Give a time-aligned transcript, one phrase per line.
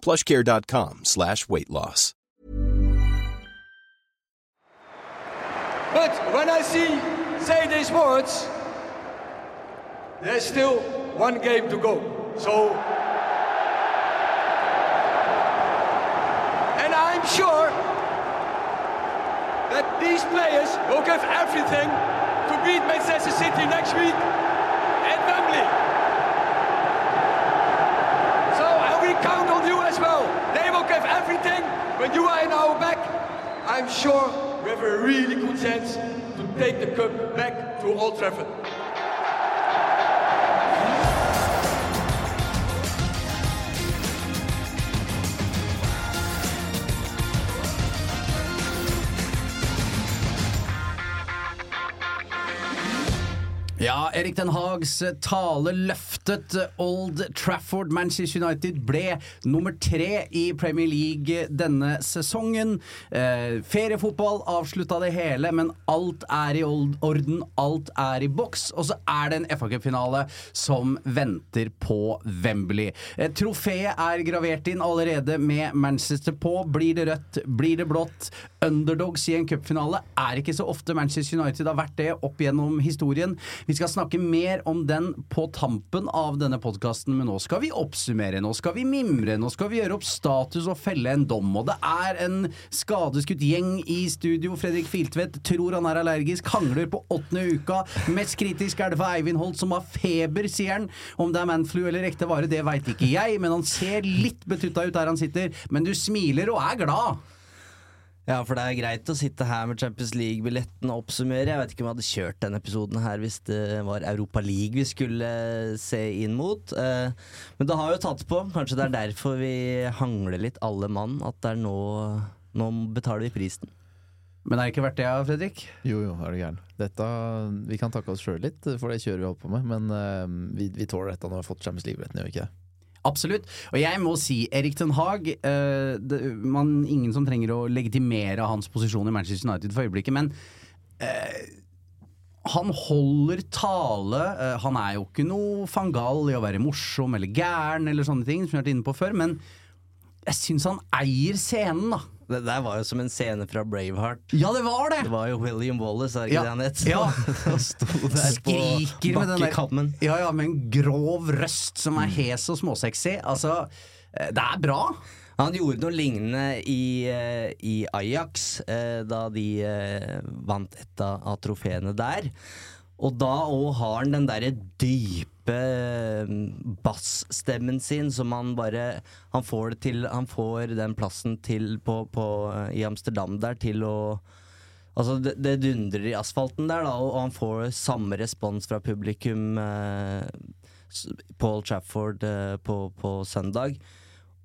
[0.00, 2.14] plushcare.com slash weight loss.
[5.92, 6.86] But when I see
[7.44, 8.46] say these words,
[10.22, 10.80] there's still
[11.16, 11.94] one game to go.
[12.36, 12.70] So,
[16.82, 17.70] and I'm sure
[19.72, 25.64] that these players will give everything to beat Manchester City next week at Wembley.
[28.60, 30.24] So, and we count on you well.
[30.54, 31.62] They will give everything
[31.98, 32.98] when you are in our back.
[33.66, 34.30] I'm sure
[34.64, 38.46] we have a really good chance to take the cup back to Old Trafford.
[53.80, 55.72] Ja, Erik Den Haags eh, tale
[56.28, 57.92] løftet Old Trafford.
[57.92, 62.78] Manchester United ble nummer tre i Premier League denne sesongen.
[63.10, 68.70] Eh, feriefotball avslutta det hele, men alt er i orden, alt er i boks.
[68.76, 72.92] Og så er det en FA Cup-finale som venter på Wembley.
[73.16, 76.62] Eh, trofeet er gravert inn allerede med Manchester på.
[76.68, 78.30] Blir det rødt, blir det blått?
[78.64, 82.80] Underdogs i en cupfinale er ikke så ofte Manchester United har vært det opp gjennom
[82.82, 83.36] historien.
[83.68, 87.70] Vi skal snakke mer om den på tampen av denne podkasten, men nå skal vi
[87.74, 91.50] oppsummere, nå skal vi mimre, nå skal vi gjøre opp status og felle en dom.
[91.60, 92.38] Og det er en
[92.74, 94.56] skadeskutt gjeng i studio.
[94.58, 97.82] Fredrik Filtvedt tror han er allergisk, hangler på åttende uka.
[98.14, 100.90] Mest kritisk er det for Eivind Holt, som har feber, sier han.
[101.20, 104.46] Om det er manflu eller ekte vare, det veit ikke jeg, men han ser litt
[104.48, 105.54] betutta ut der han sitter.
[105.70, 107.26] Men du smiler og er glad.
[108.28, 111.48] Ja, for det er greit å sitte her med Champions League-billetten og oppsummere.
[111.48, 114.76] Jeg vet ikke om jeg hadde kjørt denne episoden her hvis det var Europa League
[114.76, 115.30] vi skulle
[115.80, 116.74] se inn mot.
[116.76, 117.08] Eh,
[117.56, 118.42] Men det har jo tatt på.
[118.52, 119.54] Kanskje det er derfor vi
[120.02, 121.22] hangler litt, alle mann.
[121.24, 121.78] At det er nå
[122.58, 122.66] Nå
[122.96, 123.68] betaler vi prisen.
[124.48, 125.60] Men er det ikke verdt det, Fredrik?
[125.86, 126.56] Jo, jo, er du gæren.
[126.80, 127.08] Dette,
[127.68, 130.24] vi kan takke oss sjøl litt for det kjøret vi holder på med, men eh,
[130.56, 132.67] vi, vi tåler dette når vi har fått Champions League-billetten, gjør vi ikke det?
[133.06, 133.46] Absolutt.
[133.72, 138.48] Og jeg må si Erik Ten Hag uh, det, man, Ingen som trenger å legitimere
[138.48, 140.32] hans posisjon i Manchester United for øyeblikket, men
[141.02, 141.38] uh,
[142.48, 144.24] han holder tale.
[144.40, 148.28] Uh, han er jo ikke noe fangal i å være morsom eller gæren eller sånne
[148.28, 149.38] ting, som vi har vært inne på før, men
[150.28, 152.02] jeg syns han eier scenen, da.
[152.28, 154.34] Det der var jo som en scene fra Braveheart.
[154.36, 155.02] Ja, det var det!
[155.06, 156.82] Det var jo William Wallace, er ikke Ja, det han het?
[156.84, 157.04] ja.
[157.48, 159.94] Han sto der Skriker på bakkekammen.
[160.04, 163.16] Ja, ja, med en grov røst som er hes og småsexy.
[163.24, 163.62] Altså,
[164.12, 164.82] eh, det er bra.
[165.38, 169.46] Han gjorde noe lignende i, eh, i Ajax, eh, da de
[170.48, 172.28] vant et av, av trofeene der.
[172.98, 174.50] Og da òg har han den derre
[174.82, 176.30] dype eh,
[176.84, 179.00] bassstemmen sin som han bare
[179.34, 183.58] Han får det til Han får den plassen til på, på, eh, i Amsterdam der
[183.60, 183.96] til å
[184.98, 189.54] Altså, det, det dundrer i asfalten der, da, og han får samme respons fra publikum
[189.62, 190.24] eh,
[191.38, 193.76] Paul Trafford eh, på, på søndag.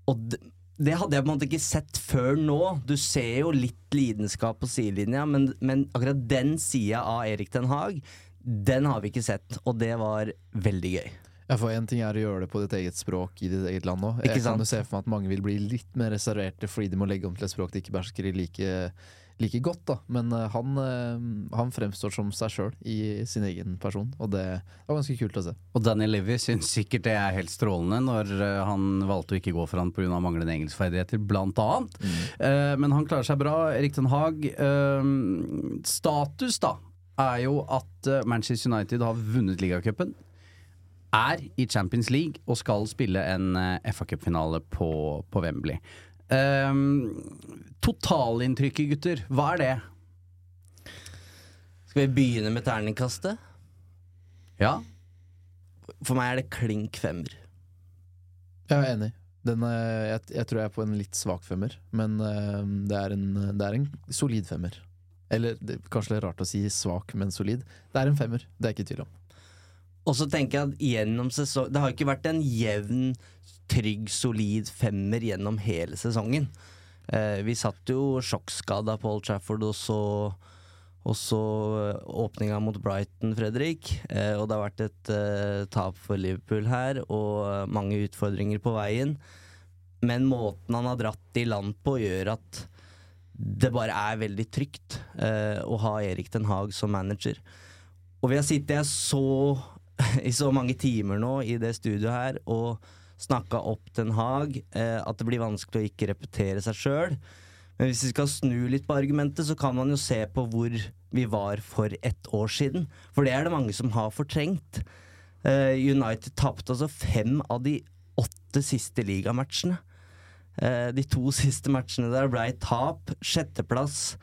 [0.05, 0.37] Og det,
[0.83, 2.59] det hadde jeg på en måte ikke sett før nå.
[2.85, 7.69] Du ser jo litt lidenskap på sidelinja, men, men akkurat den sida av Erik Den
[7.69, 7.99] Haag,
[8.43, 11.11] den har vi ikke sett, og det var veldig gøy.
[11.49, 13.87] Ja, for Én ting er å gjøre det på ditt eget språk i ditt eget
[13.87, 14.21] land òg.
[14.23, 16.99] Jeg kan jo se for meg at mange vil bli litt mer reserverte fordi de
[16.99, 18.69] må legge om til et språk de ikke behersker like,
[19.43, 19.81] like godt.
[19.89, 24.31] da Men uh, han, uh, han fremstår som seg sjøl i sin egen person, og
[24.33, 24.45] det
[24.87, 25.53] var ganske kult å se.
[25.75, 29.53] Og Daniel Levy syns sikkert det er helt strålende når eh, han valgte å ikke
[29.57, 30.07] gå for han pga.
[30.23, 31.99] manglende engelskferdigheter, blant annet.
[32.39, 33.57] Eh, men han klarer seg bra.
[33.75, 34.47] Erik Den Haag.
[35.85, 36.77] status, da,
[37.19, 40.13] er jo at eh, Manchester United har vunnet ligacupen.
[41.13, 44.89] Er i Champions League og skal spille en eh, FA Cup-finale på,
[45.29, 45.77] på Wembley.
[46.33, 47.11] Um,
[47.83, 49.73] Totalinntrykket, gutter, hva er det?
[51.91, 53.37] Skal vi begynne med terningkastet?
[54.61, 54.79] Ja,
[56.05, 57.29] For meg er det klink femmer.
[58.71, 59.11] Jeg er enig.
[59.43, 62.15] Den, eh, jeg, jeg tror jeg er på en litt svak femmer, men
[62.87, 63.27] det er en,
[63.59, 64.79] det er en solid femmer.
[65.33, 67.65] Eller det, kanskje det er rart å si svak, men solid.
[67.91, 69.11] Det er en femmer, det er ikke tvil om.
[70.03, 73.13] Og så tenker jeg at gjennom sesong Det har ikke vært en jevn,
[73.71, 76.49] trygg, solid femmer gjennom hele sesongen.
[77.07, 80.01] Eh, vi satt jo sjokkskada på Old Trafford og så
[81.03, 81.39] og så
[81.81, 83.89] eh, åpninga mot Brighton, Fredrik.
[84.07, 88.61] Eh, og det har vært et eh, tap for Liverpool her, og eh, mange utfordringer
[88.63, 89.17] på veien.
[90.03, 92.63] Men måten han har dratt i land på, gjør at
[93.33, 97.39] det bare er veldig trygt eh, å ha Erik Den Haag som manager.
[98.21, 99.57] Og vi har sittet så
[100.27, 102.83] i så mange timer nå i det studioet her og
[103.21, 107.17] snakka opp Den Haag eh, at det blir vanskelig å ikke repetere seg sjøl.
[107.79, 110.75] Men hvis vi skal snu litt på argumentet, så kan man jo se på hvor
[111.13, 112.85] vi var for ett år siden.
[113.15, 114.83] For det er det mange som har fortrengt.
[115.43, 117.79] Eh, United tapte altså fem av de
[118.19, 119.79] åtte siste ligamatchene.
[120.61, 123.13] Eh, de to siste matchene der ble tap.
[123.23, 124.17] Sjetteplass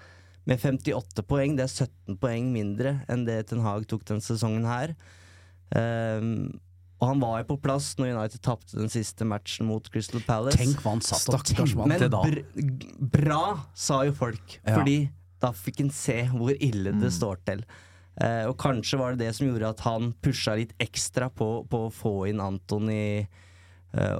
[0.46, 1.56] med 58 poeng.
[1.58, 4.94] Det er 17 poeng mindre enn det Ten Hag tok den sesongen her.
[5.74, 6.20] Eh,
[7.00, 10.58] og han var jo på plass når United tapte den siste matchen mot Crystal Palace.
[10.60, 12.42] tenk hva han satt og tenkte Men br
[13.14, 13.38] bra,
[13.72, 14.58] sa jo folk.
[14.66, 14.74] Ja.
[14.76, 14.98] Fordi
[15.40, 17.00] da fikk han se hvor ille Mm.
[17.00, 17.62] det står til.
[18.20, 21.86] Eh, og kanskje var det det som gjorde at han pusha litt ekstra på, på
[21.86, 23.24] å få inn Anton eh,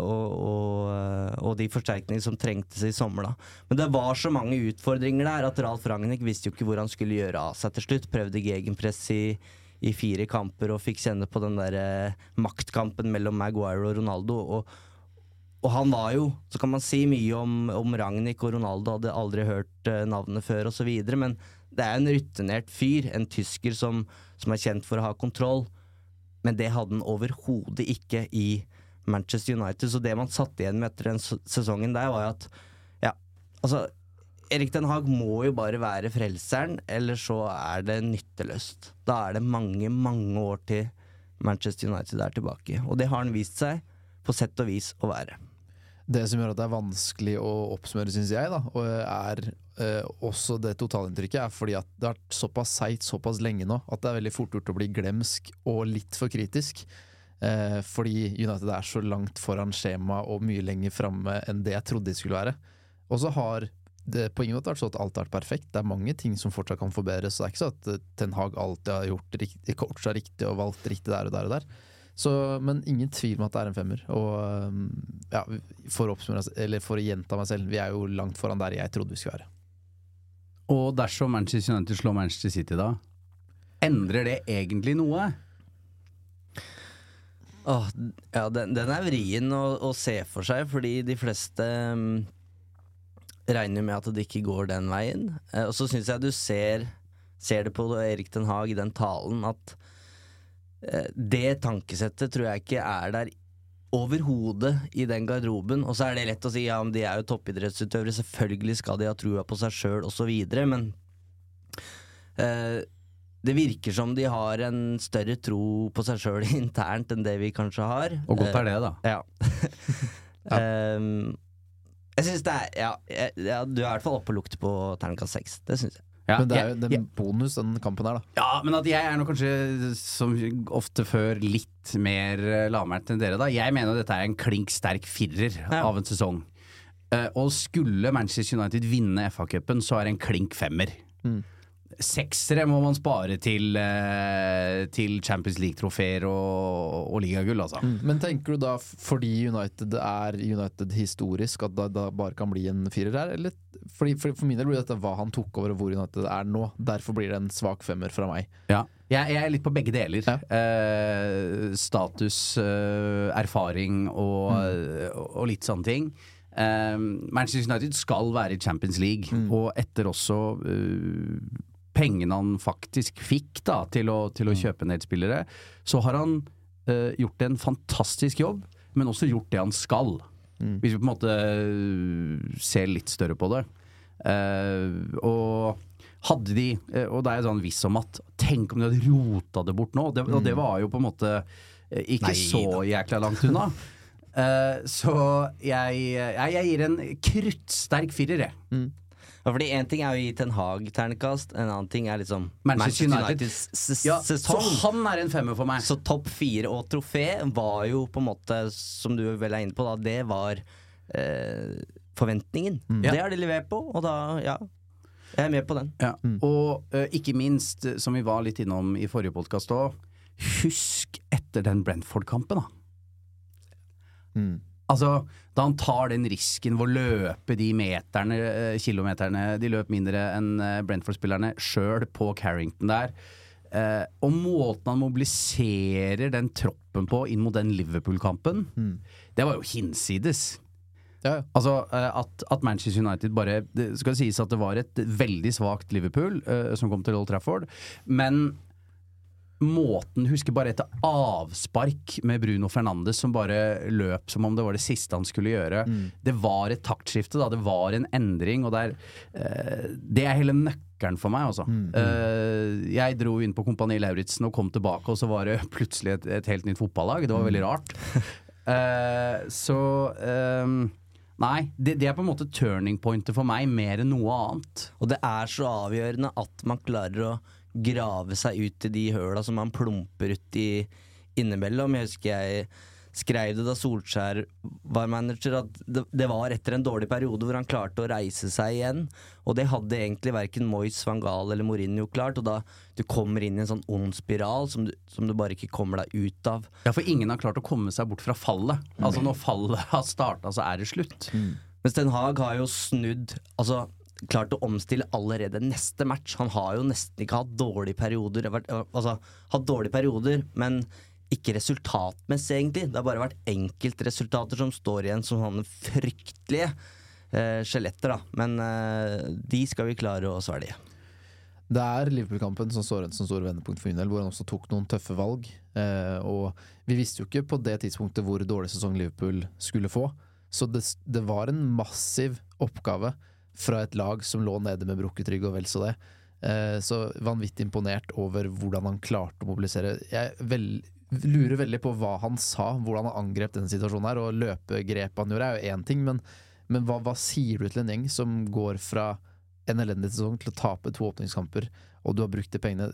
[0.02, 3.28] og, og, eh, og de forsterkningene som trengtes i sommer.
[3.28, 3.34] da
[3.70, 6.90] Men det var så mange utfordringer der at Ralf Ragnhild visste jo ikke hvor han
[6.90, 8.10] skulle gjøre av seg til slutt.
[8.10, 9.38] Prøvde gegenpress i,
[9.80, 14.40] i fire kamper og fikk kjenne på den der eh, maktkampen mellom Maguire og Ronaldo.
[14.58, 14.74] Og,
[15.62, 19.16] og han var jo, så kan man si mye om, om Ragnhild og Ronaldo, hadde
[19.22, 21.38] aldri hørt eh, navnet før osv., men
[21.70, 24.02] det er en rutinert fyr, en tysker som,
[24.40, 25.68] som er kjent for å ha kontroll.
[26.42, 28.64] Men det hadde han overhodet ikke i
[29.10, 29.90] Manchester United.
[29.92, 32.46] Så det man satt igjen med etter den sesongen der, var at
[33.04, 33.14] ja,
[33.60, 33.86] altså
[34.50, 38.92] Erik Den Haag må jo bare være frelseren, eller så er det nytteløst.
[39.06, 40.88] Da er det mange, mange år til
[41.46, 42.80] Manchester United er tilbake.
[42.86, 43.84] Og det har han vist seg,
[44.26, 45.38] på sett og vis, å være.
[46.10, 49.44] Det som gjør at det er vanskelig å oppsummere, syns jeg, da, og er
[49.78, 53.78] eh, også det totalinntrykket, er fordi at det har vært såpass seigt såpass lenge nå
[53.86, 56.82] at det er veldig fort gjort å bli glemsk og litt for kritisk.
[57.40, 61.86] Eh, fordi United er så langt foran skjema og mye lenger framme enn det jeg
[61.88, 62.56] trodde de skulle være.
[63.10, 63.70] Og så har
[64.10, 65.68] det på ingen måte vært sånn at alt har vært perfekt.
[65.72, 67.38] Det er mange ting som fortsatt kan forbedres.
[67.38, 70.58] Det er ikke sånn at eh, Ten Hag alltid har gjort riktig, coacha riktig og
[70.60, 71.68] valgt riktig der og der og der.
[72.20, 74.02] Så, men ingen tvil om at det er en femmer.
[74.12, 74.32] Og
[74.68, 74.80] um,
[75.32, 75.40] ja,
[75.88, 79.16] for å, for å gjenta meg selv, vi er jo langt foran der jeg trodde
[79.16, 79.48] vi skulle være.
[80.74, 82.90] Og dersom Manchester United slår Manchester City da,
[83.82, 85.30] endrer det egentlig noe?
[87.64, 87.88] Åh,
[88.32, 92.22] ja, den, den er vrien å, å se for seg, fordi de fleste um,
[93.50, 95.26] regner med at det ikke går den veien.
[95.52, 96.86] Uh, og så syns jeg du ser,
[97.40, 99.76] ser det på Erik Den Haag i den talen, at
[100.86, 103.34] uh, det tankesettet tror jeg ikke er der
[103.92, 105.84] overhodet i den garderoben.
[105.84, 109.00] Og så er det lett å si ja, men de er jo toppidrettsutøvere, selvfølgelig skal
[109.00, 110.30] de ha trua på seg sjøl osv.,
[110.70, 110.92] men
[112.38, 112.80] eh,
[113.42, 117.52] det virker som de har en større tro på seg sjøl internt enn det vi
[117.56, 118.18] kanskje har.
[118.28, 118.94] Og godt er det, da.
[120.50, 120.56] Ja.
[120.56, 121.34] Ehm,
[122.16, 122.90] jeg syns det er ja,
[123.38, 124.70] ja, Du er i hvert fall oppe og lukter på
[125.00, 125.58] terningkast seks.
[125.68, 126.04] Det syns jeg.
[126.30, 128.22] Ja, Men det er jo den jeg- bonus, den kampen her, da.
[128.38, 130.34] Ja, men at jeg er nå kanskje, som
[130.78, 133.48] ofte før, litt mer eh, lavmælt enn dere, da.
[133.50, 135.80] Jeg mener dette er en klink sterk firer Ja.
[135.88, 136.42] av en sesong.
[137.10, 140.92] Uh, og skulle Manchester United vinne FA-cupen, så er det en klink femmer.
[141.98, 147.82] Seksere må man spare til, eh, til Champions League-trofeer og, og ligagull, altså.
[148.06, 152.86] Men tenker du da, fordi United er United historisk, at det bare kan bli en
[152.94, 153.34] firer her?
[153.34, 153.56] Eller
[153.90, 156.48] fordi, for, for min del blir dette hva han tok over og hvor United er
[156.48, 156.68] nå.
[156.78, 158.50] Derfor blir det en svak femmer fra meg.
[158.70, 158.84] Ja.
[159.10, 160.22] Jeg, jeg er litt på begge deler.
[160.22, 160.36] Ja.
[160.46, 164.52] Eh, status, eh, erfaring og,
[165.34, 166.12] og litt sånne ting.
[166.54, 166.98] Eh,
[167.34, 170.38] Manchester United skal være i Champions League, og etter også
[170.70, 171.66] eh,
[171.96, 175.44] pengene han faktisk fikk da, til, å, til å kjøpe en del spillere,
[175.84, 176.40] så har han
[176.90, 178.64] uh, gjort en fantastisk jobb,
[178.98, 180.18] men også gjort det han skal.
[180.60, 183.62] Hvis vi på en måte eh, ser litt større på det.
[184.20, 185.86] Uh, og
[186.28, 186.66] hadde de,
[187.06, 189.96] og det er jeg sånn viss om at Tenk om de hadde rota det bort
[189.96, 190.10] nå.
[190.12, 191.30] Det, Og det var jo på en måte
[191.88, 193.70] ikke Nei så jækla langt unna.
[194.36, 195.14] uh, så
[195.64, 196.98] jeg, jeg, jeg gir en
[197.30, 198.58] kruttsterk firer, jeg.
[198.68, 198.84] Ja,
[199.44, 203.08] fordi En ting er å gi Ten Hag ternekast, en annen ting er liksom Manchester
[203.08, 203.40] United.
[203.40, 204.60] Uniteds ja, sesong.
[204.60, 205.84] så han er en femmer for meg.
[205.84, 209.76] Så topp fire og trofé var jo på en måte, som du vel er inne
[209.76, 211.80] på, da, det var eh,
[212.20, 212.82] forventningen.
[213.00, 213.14] Ja.
[213.14, 214.58] Det har de levert på, og da, ja.
[215.36, 215.92] Jeg er med på den.
[216.02, 216.14] Ja.
[216.42, 219.94] Og uh, ikke minst, eh, som vi var litt innom i forrige podkast òg,
[220.60, 222.66] husk etter den Brentford-kampen, da.
[224.34, 224.58] Mm.
[224.90, 225.10] Altså,
[225.54, 230.24] da han tar den risken ved å løpe de meterne, eh, kilometerne De løp mindre
[230.36, 233.14] enn eh, Brentford-spillerne sjøl på Carrington der.
[233.70, 238.66] Eh, og måten han mobiliserer den troppen på inn mot den Liverpool-kampen,
[239.38, 240.58] det var jo hinsides.
[241.22, 241.42] Ja, ja.
[241.56, 245.52] Altså eh, at, at Manchester United bare Det skal sies at det var et veldig
[245.52, 247.66] svakt Liverpool eh, som kom til Old Trafford,
[248.06, 248.56] men
[249.60, 254.76] måten Husker bare etter avspark med Bruno Fernandes som bare løp som om det var
[254.76, 255.84] det siste han skulle gjøre.
[256.24, 257.50] Det var et taktskifte, da.
[257.52, 258.94] Det var en endring, og det er,
[259.36, 261.64] uh, det er hele nøkkelen for meg, altså.
[261.96, 266.18] Eh, jeg dro inn på Kompani Lauritzen og kom tilbake, og så var det plutselig
[266.18, 267.28] et, et helt nytt fotballag.
[267.28, 267.94] Det var veldig rart.
[268.68, 269.78] Uh, så
[270.64, 270.82] um,
[271.40, 274.90] Nei, det, det er på en måte turning pointet for meg, mer enn noe annet.
[275.00, 277.30] Og det er så avgjørende at man klarer å
[277.72, 280.86] grave seg ut i de høla som man plumper uti
[281.38, 281.94] innimellom.
[281.98, 282.70] Jeg husker jeg
[283.16, 284.38] skrev det da Solskjær
[284.94, 288.50] var manager, at det, det var etter en dårlig periode hvor han klarte å reise
[288.52, 289.00] seg igjen.
[289.50, 292.38] Og det hadde egentlig verken Moyes, van Gaal eller Mourinho klart.
[292.38, 292.60] Og da
[292.98, 296.04] du kommer inn i en sånn ond spiral som du, som du bare ikke kommer
[296.04, 296.68] deg ut av.
[296.86, 298.78] Ja, For ingen har klart å komme seg bort fra fallet.
[299.02, 301.32] Altså Når fallet har starta, så er det slutt.
[301.82, 303.86] Mens Den Haag har jo snudd Altså
[304.28, 306.36] klart å omstille allerede neste match.
[306.40, 308.50] Han har jo nesten ikke hatt dårlige perioder.
[308.50, 309.16] Altså,
[309.54, 310.82] hatt dårlige perioder, men
[311.30, 312.88] ikke resultatmessig, egentlig.
[312.90, 318.20] Det har bare vært enkeltresultater som står igjen som sånne fryktelige eh, skjeletter, da.
[318.40, 320.74] Men eh, de skal vi klare å svelge.
[321.70, 324.46] Det er Liverpool-kampen som står igjen som store vendepunkt for min del, hvor han også
[324.48, 325.46] tok noen tøffe valg.
[325.78, 326.50] Eh, og
[326.90, 330.08] vi visste jo ikke på det tidspunktet hvor dårlig sesong Liverpool skulle få.
[330.50, 333.14] Så det, det var en massiv oppgave
[333.56, 335.94] fra et lag som lå nede med brukket rygg og vel så det.
[336.40, 339.96] Eh, så vanvittig imponert over hvordan han klarte å mobilisere.
[340.12, 340.68] Jeg vel,
[341.24, 344.22] lurer veldig på hva han sa, hvordan han angrep denne situasjonen her.
[344.22, 346.22] Og løpegrepet han gjorde er jo én ting, men,
[346.72, 349.12] men hva, hva sier du til en gjeng som går fra
[349.70, 351.68] en elendig sesong til å tape to åpningskamper,
[352.02, 352.90] og du har brukt de pengene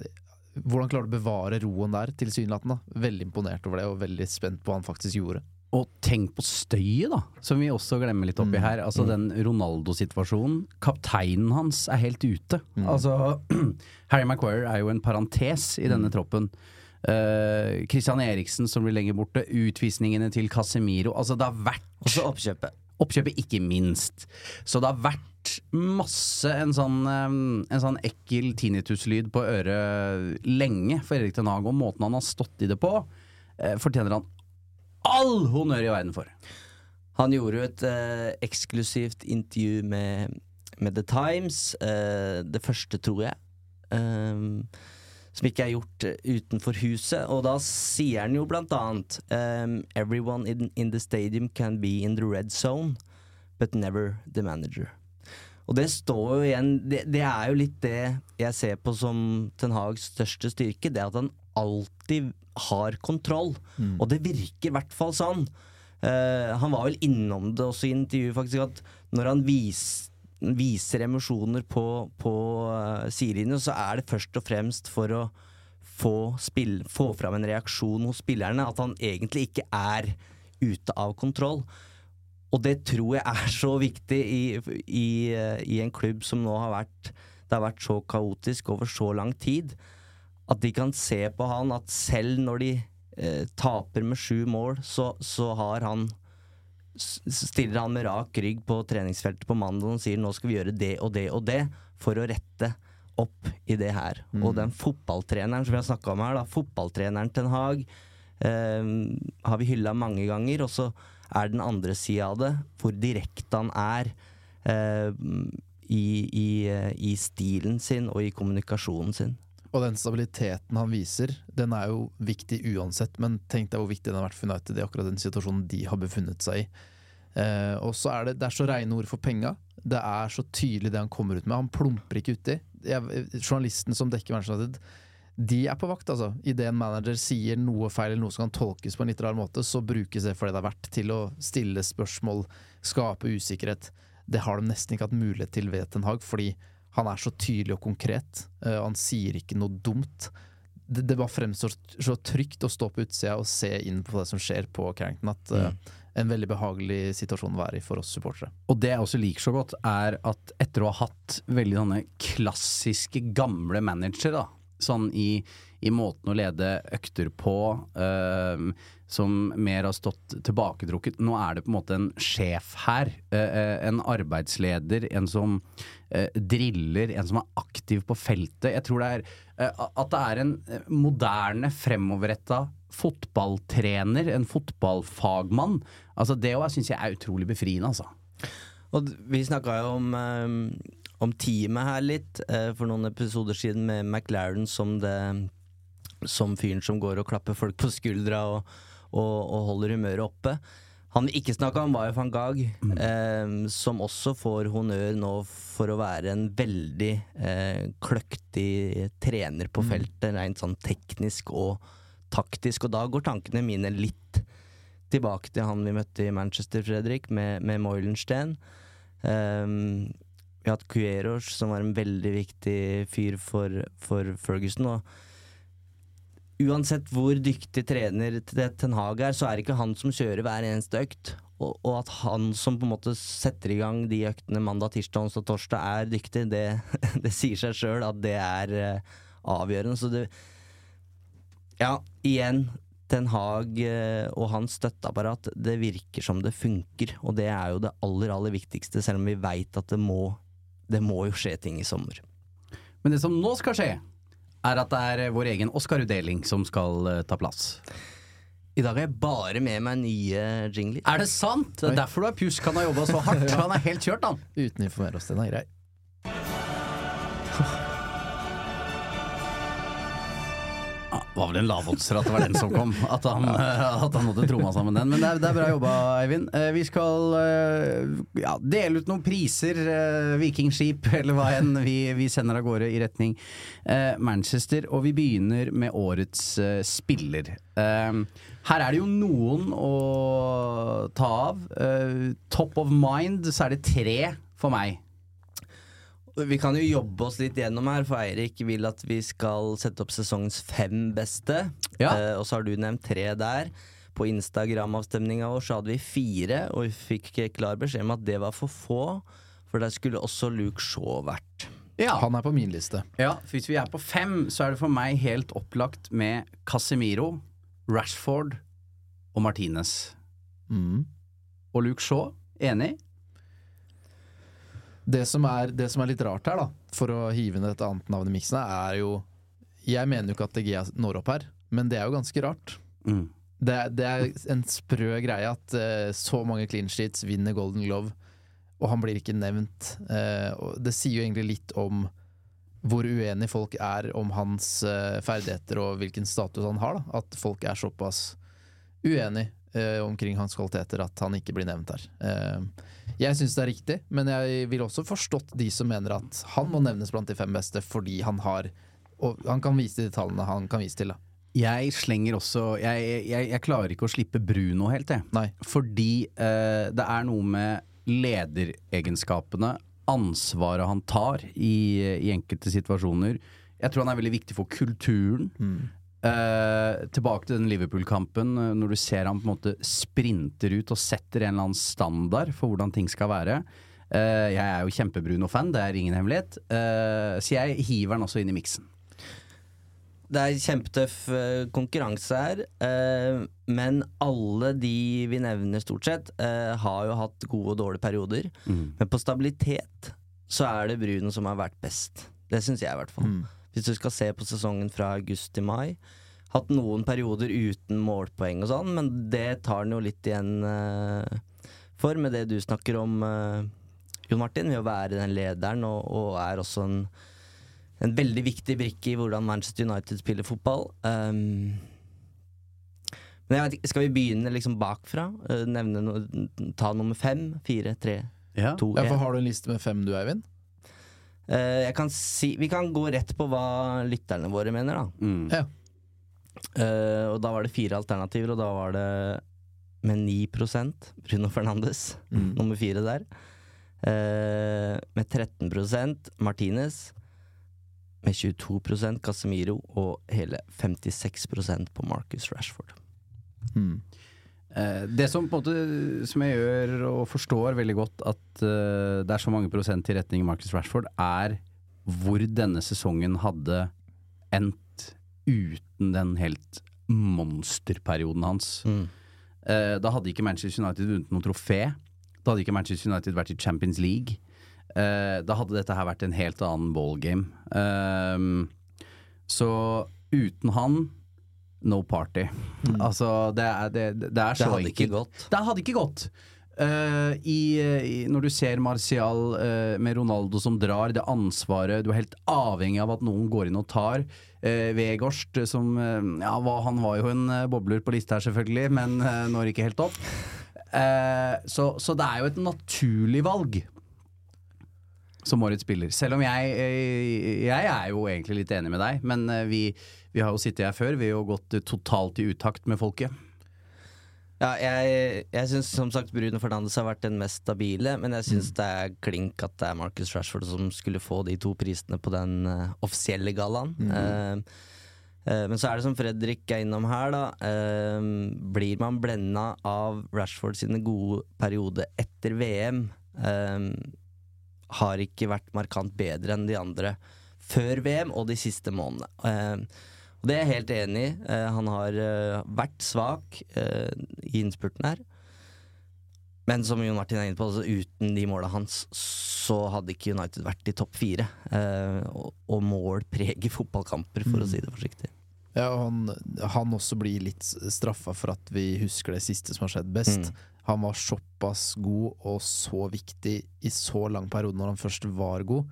[0.56, 2.78] Hvordan klarer du å bevare roen der, tilsynelatende?
[2.96, 5.42] Veldig imponert over det, og veldig spent på hva han faktisk gjorde.
[5.76, 8.80] Og tenk på støyet, da, som vi også glemmer litt oppi her.
[8.84, 10.62] Altså Den Ronaldo-situasjonen.
[10.84, 12.62] Kapteinen hans er helt ute.
[12.84, 13.36] Altså
[14.12, 16.48] Harry Maguire er jo en parentes i denne troppen.
[17.06, 19.44] Uh, Christian Eriksen som blir lenger borte.
[19.46, 21.12] Utvisningene til Casemiro.
[21.18, 22.82] Altså Det har vært Også oppkjøpet.
[23.02, 24.24] Oppkjøpet ikke minst.
[24.64, 27.34] Så det har vært masse en sånn, eh,
[27.74, 32.24] en sånn ekkel tinnitus-lyd på øret lenge for Erik Ten Hag, og måten han har
[32.24, 33.04] stått i det på,
[33.58, 34.26] eh, fortjener han
[35.08, 36.28] all honnør i verden for.
[37.16, 40.36] Han gjorde jo et eh, eksklusivt intervju med,
[40.78, 41.74] med The Times.
[41.80, 43.34] eh, det første, tror jeg.
[43.90, 44.66] ehm,
[45.36, 47.24] som ikke er gjort eh, utenfor huset.
[47.28, 52.02] Og da sier han jo blant annet ehm, Everyone in, in the stadium can be
[52.02, 52.96] in the red zone,
[53.58, 54.92] but never the manager.
[55.66, 58.02] Og det står jo igjen det, det er jo litt det
[58.38, 60.92] jeg ser på som Ten Hags største styrke.
[60.94, 62.32] Det at han alltid
[62.68, 63.54] har kontroll.
[64.00, 65.46] Og det virker i hvert fall sånn.
[66.04, 69.82] Uh, han var vel innom det også i intervjuet, faktisk, at når han vis,
[70.40, 71.84] viser emosjoner på,
[72.20, 72.34] på
[72.68, 75.24] uh, sidelinjen, så er det først og fremst for å
[75.96, 78.68] få, spill, få fram en reaksjon hos spillerne.
[78.68, 80.12] At han egentlig ikke er
[80.60, 81.62] ute av kontroll.
[82.54, 84.42] Og det tror jeg er så viktig i,
[84.86, 87.10] i, eh, i en klubb som nå har vært
[87.50, 89.76] har vært så kaotisk over så lang tid.
[90.46, 92.70] At de kan se på han at selv når de
[93.16, 96.08] eh, taper med sju mål, så, så har han
[96.96, 100.72] Stiller han med rak rygg på treningsfeltet på mandag og sier nå skal vi gjøre
[100.72, 101.58] det og det og det
[102.00, 102.70] for å rette
[103.20, 104.22] opp i det her.
[104.40, 107.84] Og den fotballtreneren som vi har snakka om her, da, fotballtreneren Ten Hag,
[108.44, 108.88] eh,
[109.44, 110.64] har vi hylla mange ganger.
[110.64, 110.90] Og så
[111.34, 114.12] er den andre sida av det, hvor direkte han er
[114.68, 115.10] eh,
[115.88, 119.36] i, i, eh, i stilen sin og i kommunikasjonen sin.
[119.76, 124.08] Og den stabiliteten han viser, den er jo viktig uansett, men tenk deg hvor viktig
[124.08, 126.68] den har vært for United i akkurat den situasjonen de har befunnet seg i.
[127.36, 129.52] Eh, og så er det, det er så reine ord for penga.
[129.84, 131.58] Det er så tydelig det han kommer ut med.
[131.58, 132.56] Han plumper ikke uti.
[132.86, 134.78] Jeg- Journalisten som dekker Manchester United,
[135.36, 136.30] de er på vakt, altså.
[136.48, 139.36] Idet en manager sier noe feil eller noe som kan tolkes på en litt rar
[139.36, 142.46] måte, så brukes det for det det er verdt, til å stille spørsmål,
[142.80, 143.90] skape usikkerhet.
[144.26, 146.54] Det har de nesten ikke hatt mulighet til ved Ten Hag, fordi
[146.96, 148.46] han er så tydelig og konkret.
[148.64, 150.30] eh, og han sier ikke noe dumt.
[150.86, 154.26] Det, det bare fremstår så trygt å stå på utsida og se inn på det
[154.30, 158.14] som skjer på Carrington, at eh, en veldig behagelig situasjon å være i for oss
[158.16, 158.48] supportere.
[158.72, 162.02] Og det jeg også liker så godt, er at etter å ha hatt veldig sånne
[162.22, 164.46] klassiske, gamle managere,
[164.80, 165.42] sånn i,
[165.84, 167.56] i måten å lede økter på,
[167.98, 168.70] øhm,
[169.06, 173.12] som mer har stått tilbaketrukket Nå er det på en måte en sjef her.
[173.30, 175.60] øh, øh, en arbeidsleder, en som
[176.10, 178.72] øh, driller, en som er aktiv på feltet.
[178.72, 179.22] Jeg tror det er
[179.60, 185.82] øh, at det er en øh, moderne, fremoverretta fotballtrener, en fotballfagmann.
[186.16, 188.06] Altså Det syns jeg er utrolig befriende, altså.
[188.92, 190.14] Og vi snakka jo om,
[191.20, 192.40] om teamet her litt
[192.78, 195.50] for noen episoder siden med McLaren som det
[196.24, 198.74] Som fyren som går og klapper folk på skuldra og,
[199.12, 200.56] og, og holder humøret oppe.
[201.16, 202.58] Han vi ikke snakka om, var jo van Gag,
[203.00, 209.84] eh, som også får honnør nå for å være en veldig eh, kløktig trener på
[209.86, 211.80] feltet, rent sånn teknisk og
[212.34, 212.84] taktisk.
[212.84, 214.42] Og da går tankene mine litt
[215.12, 218.56] tilbake til han vi møtte i Manchester, Fredrik, med, med Moilenstein.
[219.22, 220.12] Um,
[220.60, 224.90] vi har hatt Cueros, som var en veldig viktig fyr for, for Ferguson.
[224.96, 225.16] Og
[226.62, 230.66] uansett hvor dyktig trener Ten Hag er, så er det ikke han som kjører hver
[230.66, 231.34] eneste økt.
[231.56, 235.28] Og, og at han som på en måte setter i gang de øktene mandag, tirsdag,
[235.28, 236.64] onsdag, torsdag, er dyktig, det,
[237.24, 239.14] det sier seg sjøl at det er uh,
[239.56, 240.00] avgjørende.
[240.00, 240.26] Så det
[241.80, 242.66] Ja, igjen.
[243.06, 247.14] Ten Hag uh, og hans støtteapparat, det virker som det funker.
[247.22, 250.34] Og det er jo det aller, aller viktigste, selv om vi veit at det må,
[250.90, 252.18] det må jo skje ting i sommer.
[253.04, 253.90] Men det som nå skal skje,
[254.70, 257.80] er at det er eh, vår egen Oscar-utdeling som skal eh, ta plass.
[258.76, 261.00] I dag har jeg bare med meg nye jingler.
[261.08, 261.78] Er det sant?
[261.80, 262.66] Det er derfor du har pjusk.
[262.68, 263.54] Han har jobba så hardt.
[263.62, 264.42] Han er helt kjørt, han.
[264.52, 265.64] Uten å informere oss, den er grei.
[271.36, 272.92] Var vel en lavoddser at det var den som kom.
[273.12, 275.10] At han, eh, at han måtte tromma sammen den.
[275.12, 276.48] Men det er, det er bra jobba, Eivind.
[276.56, 279.80] Eh, Vi skal eh, ja, dele ut noen priser.
[280.40, 283.36] Vikingskip, eller hva enn vi, vi sender av gårde i retning
[284.18, 284.88] Manchester.
[284.90, 287.52] Og vi begynner med årets spiller.
[287.76, 289.92] Her er det jo noen å
[291.16, 291.62] ta av.
[292.52, 294.18] Top of mind så er det tre
[294.58, 294.98] for meg.
[296.36, 300.04] Vi kan jo jobbe oss litt gjennom her, for Eirik vil at vi skal sette
[300.04, 301.70] opp sesongens fem beste.
[301.96, 302.10] Ja.
[302.12, 303.70] Uh, og så har du nevnt tre der.
[304.16, 308.38] På Instagram-avstemninga vår så hadde vi fire, og vi fikk klar beskjed om at det
[308.42, 309.02] var for få.
[309.70, 311.68] For der skulle også Luke Shaw vært.
[312.00, 312.18] Ja.
[312.20, 313.02] Han er på min liste.
[313.16, 316.44] Ja, for Hvis vi er på fem, så er det for meg helt opplagt med
[316.68, 317.40] Casemiro,
[317.88, 318.58] Rashford
[319.34, 320.12] og Martinez.
[320.68, 321.06] Mm.
[321.72, 322.96] Og Luke Shaw, enig?
[325.06, 327.82] Det som, er, det som er litt rart her, da, for å hive inn et
[327.86, 329.20] annet navn i miksen, er jo
[329.86, 332.74] Jeg mener jo ikke at DG når opp her, men det er jo ganske rart.
[333.06, 333.28] Mm.
[333.56, 338.10] Det, det er en sprø greie at uh, så mange clean sheets vinner Golden Glove,
[338.82, 339.94] og han blir ikke nevnt.
[340.10, 342.08] Uh, det sier jo egentlig litt om
[342.86, 346.98] hvor uenige folk er om hans uh, ferdigheter og hvilken status han har.
[346.98, 347.22] Da.
[347.22, 348.34] At folk er såpass
[349.06, 352.08] uenige eh, omkring hans kvaliteter at han ikke blir nevnt her.
[352.20, 352.86] Eh,
[353.22, 356.68] jeg syns det er riktig, men jeg vil også forstått de som mener at han
[356.72, 358.72] må nevnes blant de fem beste fordi han har
[359.24, 361.14] og han kan vise de tallene han kan vise til.
[361.14, 361.18] Da.
[361.56, 365.24] Jeg slenger også jeg, jeg, jeg klarer ikke å slippe Bruno helt, jeg.
[365.36, 365.48] Nei.
[365.64, 369.72] Fordi eh, det er noe med lederegenskapene,
[370.06, 371.76] ansvaret han tar i,
[372.20, 373.40] i enkelte situasjoner.
[373.80, 375.48] Jeg tror han er veldig viktig for kulturen.
[376.24, 380.90] Eh, tilbake til den Liverpool-kampen, eh, når du ser han på en måte sprinter ut
[380.94, 383.60] og setter en eller annen standard for hvordan ting skal være.
[384.06, 386.60] Uh, jeg er jo kjempebruno-fan, det er ingen hemmelighet.
[386.70, 388.86] Eh, så jeg hiver han også inn i miksen.
[390.26, 391.16] Det er kjempetøff
[391.74, 397.74] konkurranse her, eh, men alle de vi nevner stort sett, eh, har jo hatt gode
[397.74, 398.48] og dårlige perioder.
[398.98, 400.10] Men på stabilitet
[400.50, 402.28] så er det Bruno som har vært best.
[402.50, 403.26] Det syns jeg i hvert fall.
[403.76, 405.98] Hvis du skal se på sesongen fra august til mai.
[406.54, 411.66] Hatt noen perioder uten målpoeng og sånn, men det tar han jo litt igjen uh,
[412.00, 413.66] for med det du snakker om, uh,
[414.30, 417.00] Jon Martin, ved å være den lederen, og, og er også en
[418.04, 420.90] en veldig viktig brikke i hvordan Manchester United spiller fotball.
[421.06, 421.76] Um,
[423.46, 425.30] men jeg vet ikke, Skal vi begynne liksom bakfra?
[425.48, 426.18] Uh, nevne no,
[426.76, 428.22] Ta nummer fem, fire, tre,
[428.56, 428.74] Ja.
[428.76, 429.18] to, Ja, for én.
[429.18, 430.44] har du en liste med fem du, Eivind?
[431.46, 435.26] Uh, jeg kan si, vi kan gå rett på hva lytterne våre mener, da.
[435.26, 435.44] Mm.
[435.52, 435.64] Ja.
[436.76, 439.10] Uh, og da var det fire alternativer, og da var det
[440.06, 442.16] med 9% Bruno Fernandes.
[442.30, 442.54] Mm.
[442.58, 443.26] Nummer fire der.
[444.06, 447.12] Uh, med 13% Martinez.
[448.26, 452.90] Med 22% Casemiro og hele 56% på Marcus Rashford.
[453.74, 454.00] Hmm.
[454.76, 459.24] Eh, Det som på en måte Som jeg gjør og forstår veldig godt at uh,
[459.24, 461.58] det er så mange prosent i retning Marcus Rashford, er
[462.06, 463.88] hvor denne sesongen hadde
[464.54, 465.06] endt
[465.48, 468.68] uten den helt monsterperioden hans.
[468.86, 471.80] Eh, da hadde ikke Manchester United vunnet noe trofé.
[472.44, 474.38] Da hadde ikke Manchester United vært i Champions League.
[474.94, 477.50] Uh, da hadde dette her vært en helt annen ballgame.
[479.50, 479.70] Så
[480.30, 481.00] uten han
[481.88, 482.44] no party.
[482.98, 485.48] Altså, det er, det, det er Det hadde ikke gått.
[485.52, 486.28] Det hadde ikke gått.
[486.76, 492.10] Uh, i, i, når du ser Martial uh, med Ronaldo som drar, det ansvaret Du
[492.12, 494.26] er helt avhengig av at noen går inn og tar.
[494.60, 498.44] Uh, Vegårst, som eh, Ja, var, han var jo en eh, bobler på lista her,
[498.50, 499.18] selvfølgelig, men
[499.54, 500.20] når ikke helt opp.
[500.96, 503.80] Eh, så, så det er jo et naturlig valg
[505.46, 506.10] som årets spiller.
[506.14, 509.82] Selv om jeg, eh, jeg er jo egentlig litt enig med deg, men eh, vi,
[510.36, 511.16] vi har jo sittet her før.
[511.16, 513.32] Vi har jo gått totalt i utakt med folket.
[514.56, 518.46] Ja, jeg, jeg syns som sagt Bruno Fernandes har vært den mest stabile, men jeg
[518.50, 522.16] syns det er klink at det er Marcus Rashford som skulle få de to prisene
[522.20, 523.92] på den uh, offisielle gallaen.
[524.00, 524.12] Mm.
[524.12, 524.92] Uh,
[525.48, 527.42] uh, men så er det som Fredrik er innom her, da.
[528.76, 533.06] blir man blenda av Rashford sine gode perioder etter VM,
[534.96, 537.16] har ikke vært markant bedre enn de andre
[537.66, 539.28] før VM og de siste månedene.
[539.44, 540.04] Eh,
[540.42, 541.32] og det er jeg helt enig i.
[541.52, 544.12] Eh, han har eh, vært svak eh,
[544.46, 545.24] i innspurten her.
[546.66, 550.34] Men som Jon Martin er inne på, altså, uten de måla hans, så hadde ikke
[550.34, 551.46] United vært i topp fire.
[551.70, 555.30] Eh, og, og mål preger fotballkamper, for å si det forsiktig.
[555.76, 556.32] Ja, og han,
[556.72, 560.50] han også blir litt straffa for at vi husker det siste som har skjedd best.
[560.50, 560.64] Mm.
[560.88, 565.66] Han var såpass god og så viktig i så lang periode når han først var
[565.68, 565.90] god,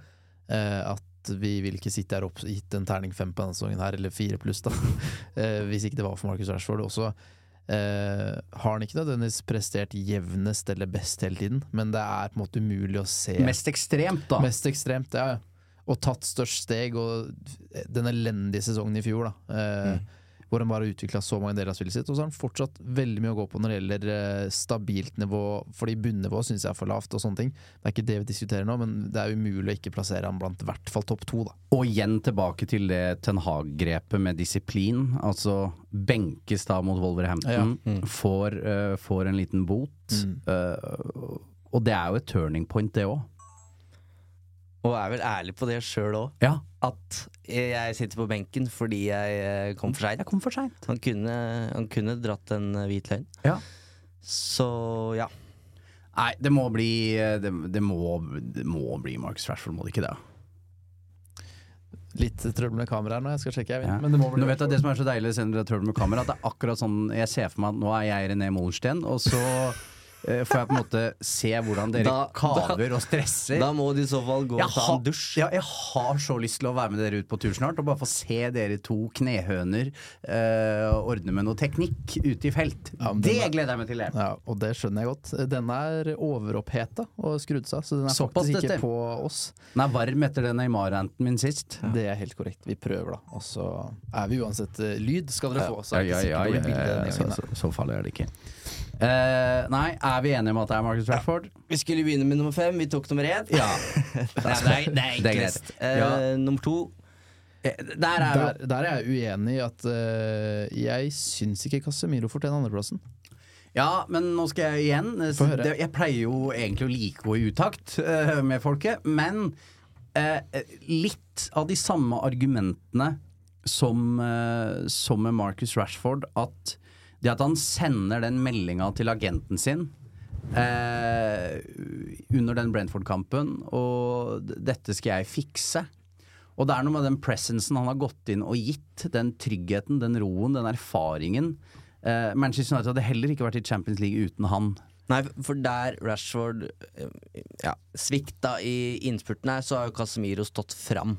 [0.48, 3.82] eh, at vi vil ikke sitte her og gitt en terning fem på denne sesongen
[3.82, 4.72] her, eller fire pluss, da.
[5.40, 6.84] eh, hvis ikke det var for Marcus Rashford.
[6.84, 12.32] Også eh, har han ikke nødvendigvis prestert jevnest eller best hele tiden, men det er
[12.32, 14.42] på en måte umulig å se Mest ekstremt, da.
[14.44, 15.38] Mest ekstremt, ja.
[15.84, 17.28] Og tatt størst steg, og
[17.92, 19.58] den elendige sesongen i fjor, da.
[19.60, 20.20] Eh,
[20.54, 22.06] Hvor han bare har utvikla så mange deler av spillet sitt.
[22.06, 25.18] Og så har han fortsatt veldig mye å gå på når det gjelder eh, stabilt
[25.18, 25.42] nivå,
[25.74, 27.52] fordi bunnivået syns jeg er for lavt og sånne ting.
[27.54, 30.38] Det er ikke det vi diskuterer nå, men det er umulig å ikke plassere han
[30.38, 31.56] blant i hvert fall topp to, da.
[31.74, 35.08] Og igjen tilbake til det Ten Hag-grepet med disiplin.
[35.26, 39.90] Altså benkes da mot Wolverhampton, får, uh, får en liten bot.
[40.46, 41.34] Eh,
[41.74, 43.22] og det er jo et turning point, det òg.
[44.84, 46.34] Og er vel ærlig på det sjøl òg.
[46.44, 46.58] Ja.
[46.84, 50.84] At jeg sitter på benken fordi jeg eh, kom for seint.
[50.90, 51.38] Han, kunne,
[51.72, 53.24] han kunne dratt en eh, hvit løgn.
[53.46, 53.56] Ja.
[54.20, 54.68] Så
[55.16, 55.30] ja.
[56.14, 58.20] Nei, det må bli eh, det, det, må,
[58.54, 60.14] det må bli Marcus Rashford, må det ikke det?
[62.20, 63.88] Litt trøbbel med kameraet nå, jeg skal sjekke, jeg.
[63.88, 63.96] Ja.
[64.02, 65.32] Men det må bli Nå vet jeg at Det som er så deilig
[65.96, 68.52] kamera, at det er akkurat sånn Jeg ser for meg at nå er jeg René
[68.54, 69.40] Molensten, og så
[70.24, 73.58] får jeg på en måte se hvordan dere Da- kaver og stresser.
[73.60, 75.36] Da må de i så fall gå jeg, og ta en dusj.
[75.42, 77.84] ja, jeg har så lyst til å være med dere ut på tur snart og
[77.84, 79.90] bare få se dere to knehøner
[80.28, 82.92] eh, ordne med noe teknikk ute i felt.
[83.00, 83.98] Ja, det er- gleder jeg meg til.
[83.98, 85.48] Ja, og det skjønner jeg godt.
[85.50, 88.80] Den er overoppheta og skrudd seg, så den er Såpass, faktisk ikke dette.
[88.80, 89.52] på oss.
[89.74, 91.78] Den er varm etter den Neymar-ranten min sist.
[91.92, 92.64] Det er helt korrekt.
[92.66, 93.20] Vi prøver, da.
[93.36, 93.68] Og så
[94.14, 95.82] er vi uansett eh, lyd, skal dere få.
[95.84, 98.28] Så Ja, er det ja, ja, ja, ja, så, så farlig er det ikke.
[99.00, 101.48] Eh, nei, er vi enige om at det er Marcus Rashford?
[101.70, 102.76] Vi skulle begynne med nummer fem.
[102.78, 103.48] Vi tok nummer én.
[103.54, 103.66] Ja.
[104.44, 105.72] Nei, er, det er enklest.
[105.80, 106.10] Eh, Ja.
[106.40, 106.76] Nummer to.
[107.64, 112.28] Eh, Der er Der, der er jeg uenig i at uh, jeg syns ikke Casemiro
[112.28, 113.00] fortjener andreplassen.
[113.74, 117.38] Ja, men nå skal jeg igjen det, Jeg pleier jo egentlig å like å gå
[117.40, 117.96] i utakt
[118.46, 119.48] med folket, men
[120.14, 120.38] eh,
[120.86, 123.16] litt av de samme argumentene
[123.66, 124.20] som,
[124.86, 126.76] som med Marcus Rashford, at
[127.24, 129.86] det at han sender den meldinga til agenten sin
[130.52, 131.56] eh,
[132.34, 135.86] under den Brentford-kampen, og dette skal jeg fikse.
[136.54, 140.02] Og det er noe med den presencen han har gått inn og gitt, den tryggheten,
[140.02, 141.54] den roen, den erfaringen.
[142.04, 144.74] Eh, Manchester United hadde heller ikke vært i Champions League uten han.
[145.10, 147.08] Nei, for der Rashford eh,
[147.64, 151.18] ja, svikta i innspurten her, så har jo Casemiro stått fram.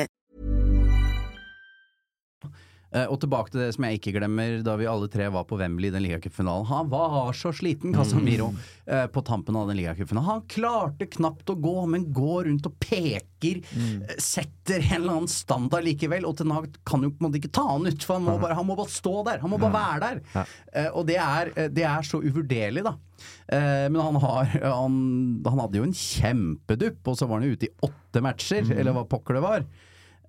[2.91, 5.55] Eh, og tilbake til det som jeg ikke glemmer, da vi alle tre var på
[5.59, 6.67] Wembley i den ligacupfinalen.
[6.67, 8.49] Han var så sliten, Casamiro,
[8.85, 10.27] eh, på tampen av den ligacupfinalen.
[10.27, 14.17] Han klarte knapt å gå, men går rundt og peker, mm.
[14.19, 16.27] setter en eller annen standard likevel.
[16.27, 18.67] Og Ten Hag kan jo måte ikke ta han ut, for han må bare, han
[18.67, 19.39] må bare stå der.
[19.45, 20.51] Han må bare være der.
[20.73, 22.97] Eh, og det er, eh, det er så uvurderlig, da.
[23.47, 24.99] Eh, men han, har, han,
[25.47, 28.99] han hadde jo en kjempedupp, og så var han jo ute i åtte matcher, eller
[28.99, 29.65] hva pokker det var.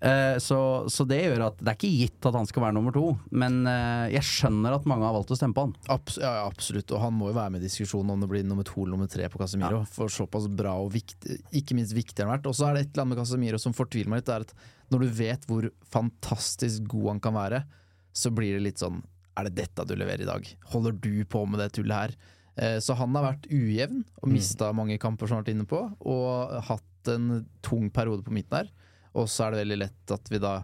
[0.02, 0.58] Eh, så,
[0.90, 3.04] så det gjør at det er ikke gitt at han skal være nummer to,
[3.38, 5.74] men uh, jeg skjønner at mange har valgt å stemme på han.
[5.94, 8.42] Abs ja, ja, absolutt, og han må jo være med i diskusjonen om det blir
[8.46, 9.84] nummer to eller nummer tre på Casemiro.
[9.94, 12.50] For såpass bra og viktig, ikke minst viktig har vært.
[12.50, 14.48] Og så er det et eller annet med Casemiro som fortviler meg litt, det er
[14.48, 14.56] at
[14.90, 17.64] når du vet hvor fantastisk god han kan være,
[18.12, 19.00] så blir det litt sånn
[19.38, 20.48] Er det dette du leverer i dag?
[20.74, 22.18] Holder du på med det tullet her?
[22.58, 25.70] Eh, så han har vært ujevn og mista mange kamper, som han har vært inne
[25.70, 28.68] på, og hatt en tung periode på midten her.
[29.18, 30.60] Og så er det veldig lett at vi da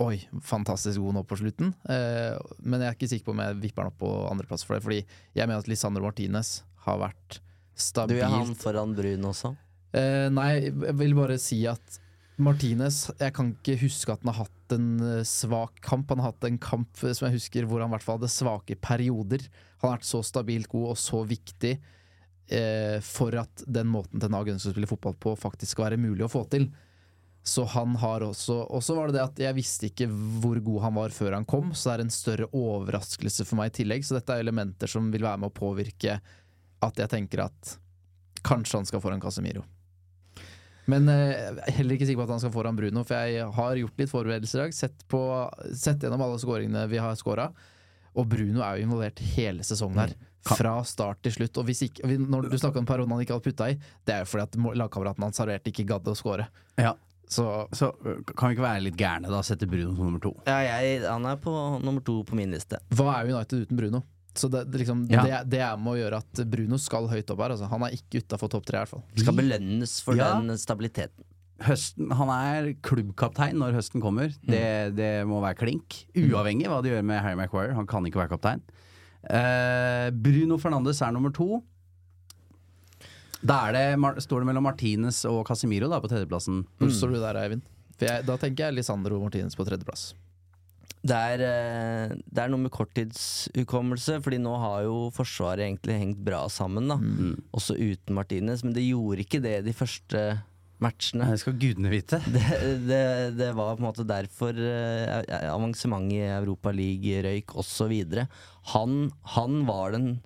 [0.00, 1.74] Oi, fantastisk god nå på slutten.
[1.92, 2.32] Eh,
[2.64, 4.84] men jeg er ikke sikker på om jeg vipper den opp på andreplass for det.
[4.86, 5.00] Fordi
[5.36, 7.40] jeg mener at Lisandro Martinez har vært
[7.76, 9.52] stabilt Du er han foran Brun også?
[9.92, 12.00] Eh, nei, jeg vil bare si at
[12.40, 16.08] Martinez Jeg kan ikke huske at han har hatt en eh, svak kamp.
[16.14, 18.32] Han har hatt en kamp eh, som jeg husker hvor han i hvert fall hadde
[18.32, 19.44] svake perioder.
[19.80, 24.36] Han har vært så stabilt god og så viktig eh, for at den måten Ten
[24.36, 26.70] Hag ønsker å spille fotball på, faktisk skal være mulig å få til.
[27.42, 30.82] Så han har også Og så var det det at jeg visste ikke hvor god
[30.84, 34.04] han var før han kom, så det er en større overraskelse for meg i tillegg.
[34.04, 36.20] Så dette er elementer som vil være med å påvirke
[36.80, 37.76] at jeg tenker at
[38.46, 39.64] kanskje han skal foran Casemiro.
[40.90, 43.50] Men eh, jeg er heller ikke sikker på at han skal foran Bruno, for jeg
[43.56, 44.76] har gjort litt forberedelser i dag.
[44.76, 45.20] Sett, på,
[45.76, 47.50] sett gjennom alle skåringene vi har skåra.
[48.18, 50.16] Og Bruno er jo involvert hele sesongen her.
[50.40, 51.60] Fra start til slutt.
[51.60, 53.76] Og hvis ikke, når du snakker om perioden han ikke hadde putta i,
[54.08, 56.48] det er jo fordi at lagkameraten hans serverte ikke gadd å score.
[56.80, 56.94] Ja.
[57.30, 57.44] Så
[57.76, 59.40] Så øh, kan vi ikke være litt gærne, da?
[59.46, 60.32] Sette Bruno som nummer to.
[60.48, 61.52] Ja, jeg, han er på
[61.84, 62.80] nummer to på min liste.
[62.90, 64.02] hva er United uten Bruno?
[64.34, 65.22] Så det, det, liksom, Ja.
[65.26, 67.54] det, det er med å gjøre at Bruno skal høyt opp her.
[67.56, 67.68] Altså.
[67.70, 69.02] Han er ikke utafor topp tre, i hvert fall.
[69.18, 70.32] Skal belønnes for Ja.
[70.40, 71.24] den stabiliteten.
[71.60, 74.30] Høsten, han er klubbkaptein når høsten kommer.
[74.48, 76.04] Det, det må være klink.
[76.16, 77.74] Uavhengig hva de gjør med Harry Maguire.
[77.76, 78.62] Han kan ikke være kaptein.
[79.28, 81.60] Uh, Bruno Fernandes er nummer to.
[83.40, 86.64] Da er det, står det mellom Martinez og Casemiro da, på tredjeplassen.
[86.80, 87.64] Hvor står du der, Eivind?
[87.96, 90.10] For jeg, da tenker jeg Lisandro Martinez på tredjeplass.
[91.00, 96.20] Det er, eh, det er noe med korttidshukommelse, Fordi nå har jo Forsvaret egentlig hengt
[96.24, 96.92] bra sammen.
[96.92, 96.98] da
[97.56, 100.24] Også uten Martinez, men det gjorde ikke det de første
[100.80, 101.28] matchene.
[101.32, 102.20] Det skal gudene vite.
[102.34, 102.44] Det,
[102.88, 103.02] det,
[103.38, 107.94] det var på en måte derfor eh, avansement i Europa League røyk osv.
[108.74, 110.20] Han, han var den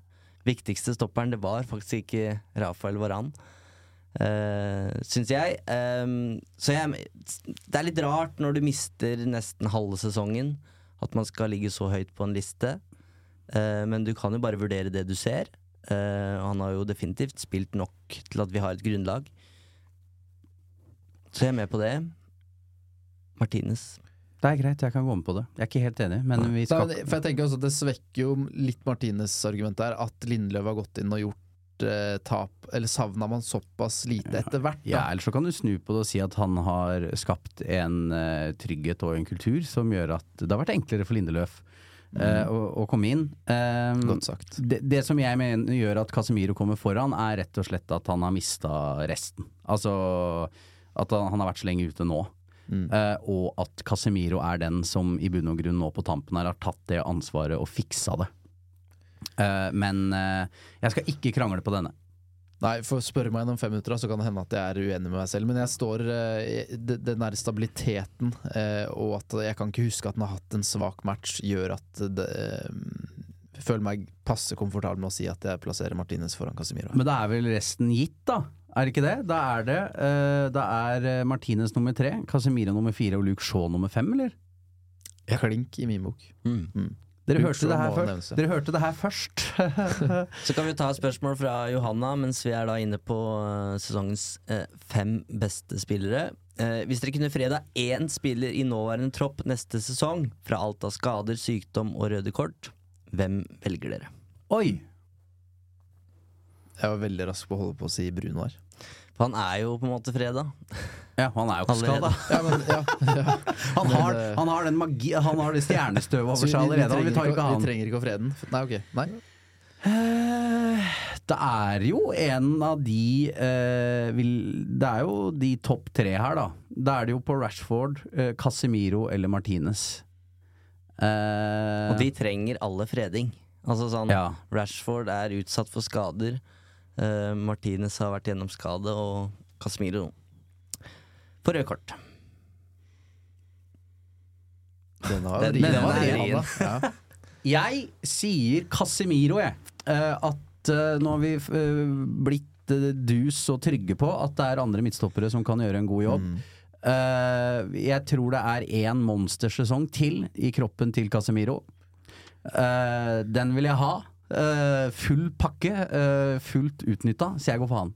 [0.46, 1.32] viktigste stopperen.
[1.34, 3.32] Det var faktisk ikke Rafael Varan.
[4.14, 5.58] Uh, Syns jeg.
[5.66, 7.06] Um, så jeg.
[7.66, 10.54] Det er litt rart når du mister nesten halve sesongen,
[11.02, 12.76] at man skal ligge så høyt på en liste.
[13.50, 15.50] Uh, men du kan jo bare vurdere det du ser.
[15.90, 19.26] Uh, han har jo definitivt spilt nok til at vi har et grunnlag.
[21.34, 21.96] Så jeg er med på det.
[23.40, 23.96] Martinez.
[24.44, 25.46] Det er greit, jeg kan gå med på det.
[25.56, 27.72] Jeg er ikke helt enig, men vi skal Nei, for jeg tenker også at Det
[27.72, 32.68] svekker jo litt Martines argument der, at Lindløv har gått inn og gjort eh, tap
[32.76, 34.82] Eller savna man såpass lite etter hvert?
[34.84, 35.14] Ja, Da.
[35.14, 38.52] eller så kan du snu på det og si at han har skapt en eh,
[38.60, 41.56] trygghet og en kultur som gjør at det har vært enklere for Lindeløf
[42.20, 43.24] eh, å, å komme inn.
[43.50, 44.60] Eh, Godt sagt.
[44.60, 48.12] det, det som jeg mener gjør at Casemiro kommer foran, er rett og slett at
[48.12, 48.76] han har mista
[49.10, 49.48] resten.
[49.66, 49.96] Altså
[50.94, 52.20] at han, han har vært så lenge ute nå.
[52.72, 56.48] Eh, og at Casemiro er den som i bunn og grunn nå på tampen her
[56.50, 58.30] har tatt det ansvaret og fiksa det.
[59.34, 60.44] Uh, men uh,
[60.84, 61.94] jeg skal ikke krangle på denne.
[62.62, 65.10] Nei, for Spør meg om fem minutter, så kan det hende at jeg er uenig
[65.10, 65.48] med meg selv.
[65.50, 68.30] Men jeg står Den der stabiliteten,
[68.94, 72.00] og at jeg kan ikke huske at den har hatt en svak match, gjør at
[72.14, 72.28] det
[73.58, 76.94] Jeg føler meg passe komfortabel med å si at jeg plasserer Martinez foran Casemiro.
[76.96, 78.40] Men da er vel resten gitt, da?
[78.74, 79.16] Er det ikke det?
[79.30, 83.44] Da er det uh, Da er eh, Martinez nummer tre, Casemiro nummer fire og Luke
[83.44, 84.34] Shaw nummer fem, eller?
[85.24, 86.20] Klink i min bok.
[87.24, 88.10] Dere hørte det, her før.
[88.36, 89.44] Dere hørte det her først.
[90.46, 93.76] Så kan vi ta et spørsmål fra Johanna mens vi er da inne på eh,
[93.80, 96.34] sesongens eh, fem beste spillere.
[96.60, 100.92] Eh, hvis dere kunne freda én spiller i nåværende tropp neste sesong, fra alt av
[100.92, 102.74] skader, sykdom og røde kort,
[103.16, 104.12] hvem velger dere?
[104.52, 104.76] Oi!
[106.74, 108.60] Jeg var veldig rask på å holde på å si Bruno her.
[109.14, 110.42] For han er jo på en måte freda.
[111.16, 112.08] Ja, han er jo ikke skada.
[112.30, 112.78] Ja, ja,
[113.14, 113.36] ja.
[113.78, 116.96] Han, har- eh, han har den magi Han har det stjernestøvet over seg allerede.
[116.98, 118.34] og Vi tar trenger, ikke ikke, vi trenger ikke å frede den.
[118.50, 118.74] Nei, ok.
[118.98, 119.06] Nei.
[119.84, 120.88] Eh,
[121.30, 124.32] Det er jo en av de eh, vil,
[124.80, 126.48] Det er jo de topp tre her, da.
[126.74, 130.02] Da er det jo på Rashford, eh, Casemiro eller Martinez.
[130.98, 133.30] Eh, Og de trenger alle freding.
[133.64, 134.26] Altså sånn Ja.
[134.52, 136.40] Rashford er utsatt for skader.
[136.98, 139.30] Eh, Martinez har vært gjennom skade, og
[139.62, 140.10] Casemiro
[141.44, 141.92] på rødt kort.
[145.08, 146.44] Den var Den- den var er vrien.
[146.60, 146.92] Ja.
[147.44, 149.54] Jeg sier Casemiro, jeg.
[149.86, 151.34] Eh, at eh, nå har vi
[152.24, 152.50] blitt
[153.04, 156.22] dus og trygge på at det er andre midtstoppere som kan gjøre en god jobb.
[156.88, 161.58] Eh, jeg tror det er én monstersesong til i kroppen til Casemiro.
[162.48, 163.92] Eh, den vil jeg ha.
[164.32, 167.92] Eh, full pakke, uh, fullt utnytta, så jeg går for han.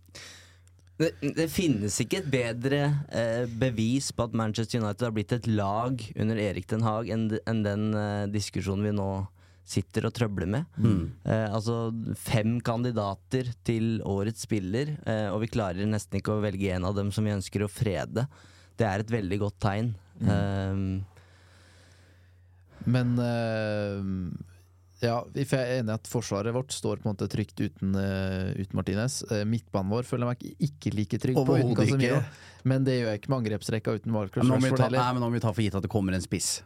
[0.98, 2.80] Det, det finnes ikke et bedre
[3.14, 7.28] uh, bevis på at Manchester United har blitt et lag under Erik Den Haag enn
[7.48, 7.86] enn den
[8.34, 9.08] diskusjonen vi nå
[9.68, 10.64] sitter og trøbler med.
[11.28, 14.94] Eh, altså fem kandidater til årets spiller,
[15.28, 18.24] og vi klarer nesten ikke å velge en av dem som vi ønsker å frede.
[18.80, 19.90] Det er et veldig godt tegn.
[20.24, 20.72] Eh,
[22.96, 23.12] Men
[25.00, 28.50] ja, jeg er enig i at forsvaret vårt står på en måte trygt uten, uh,
[28.58, 29.20] uten Martinez.
[29.30, 32.16] Uh, midtbanen vår føler jeg meg ikke- ikke like trygg på uten Casemiro.
[32.22, 32.64] ikke.
[32.64, 35.22] Men det gjør jeg ikke med angrepsrekka uten Marcus nå må vi Rashford nei, men
[35.22, 36.62] nå må vi ta for gitt at det kommer en spiss.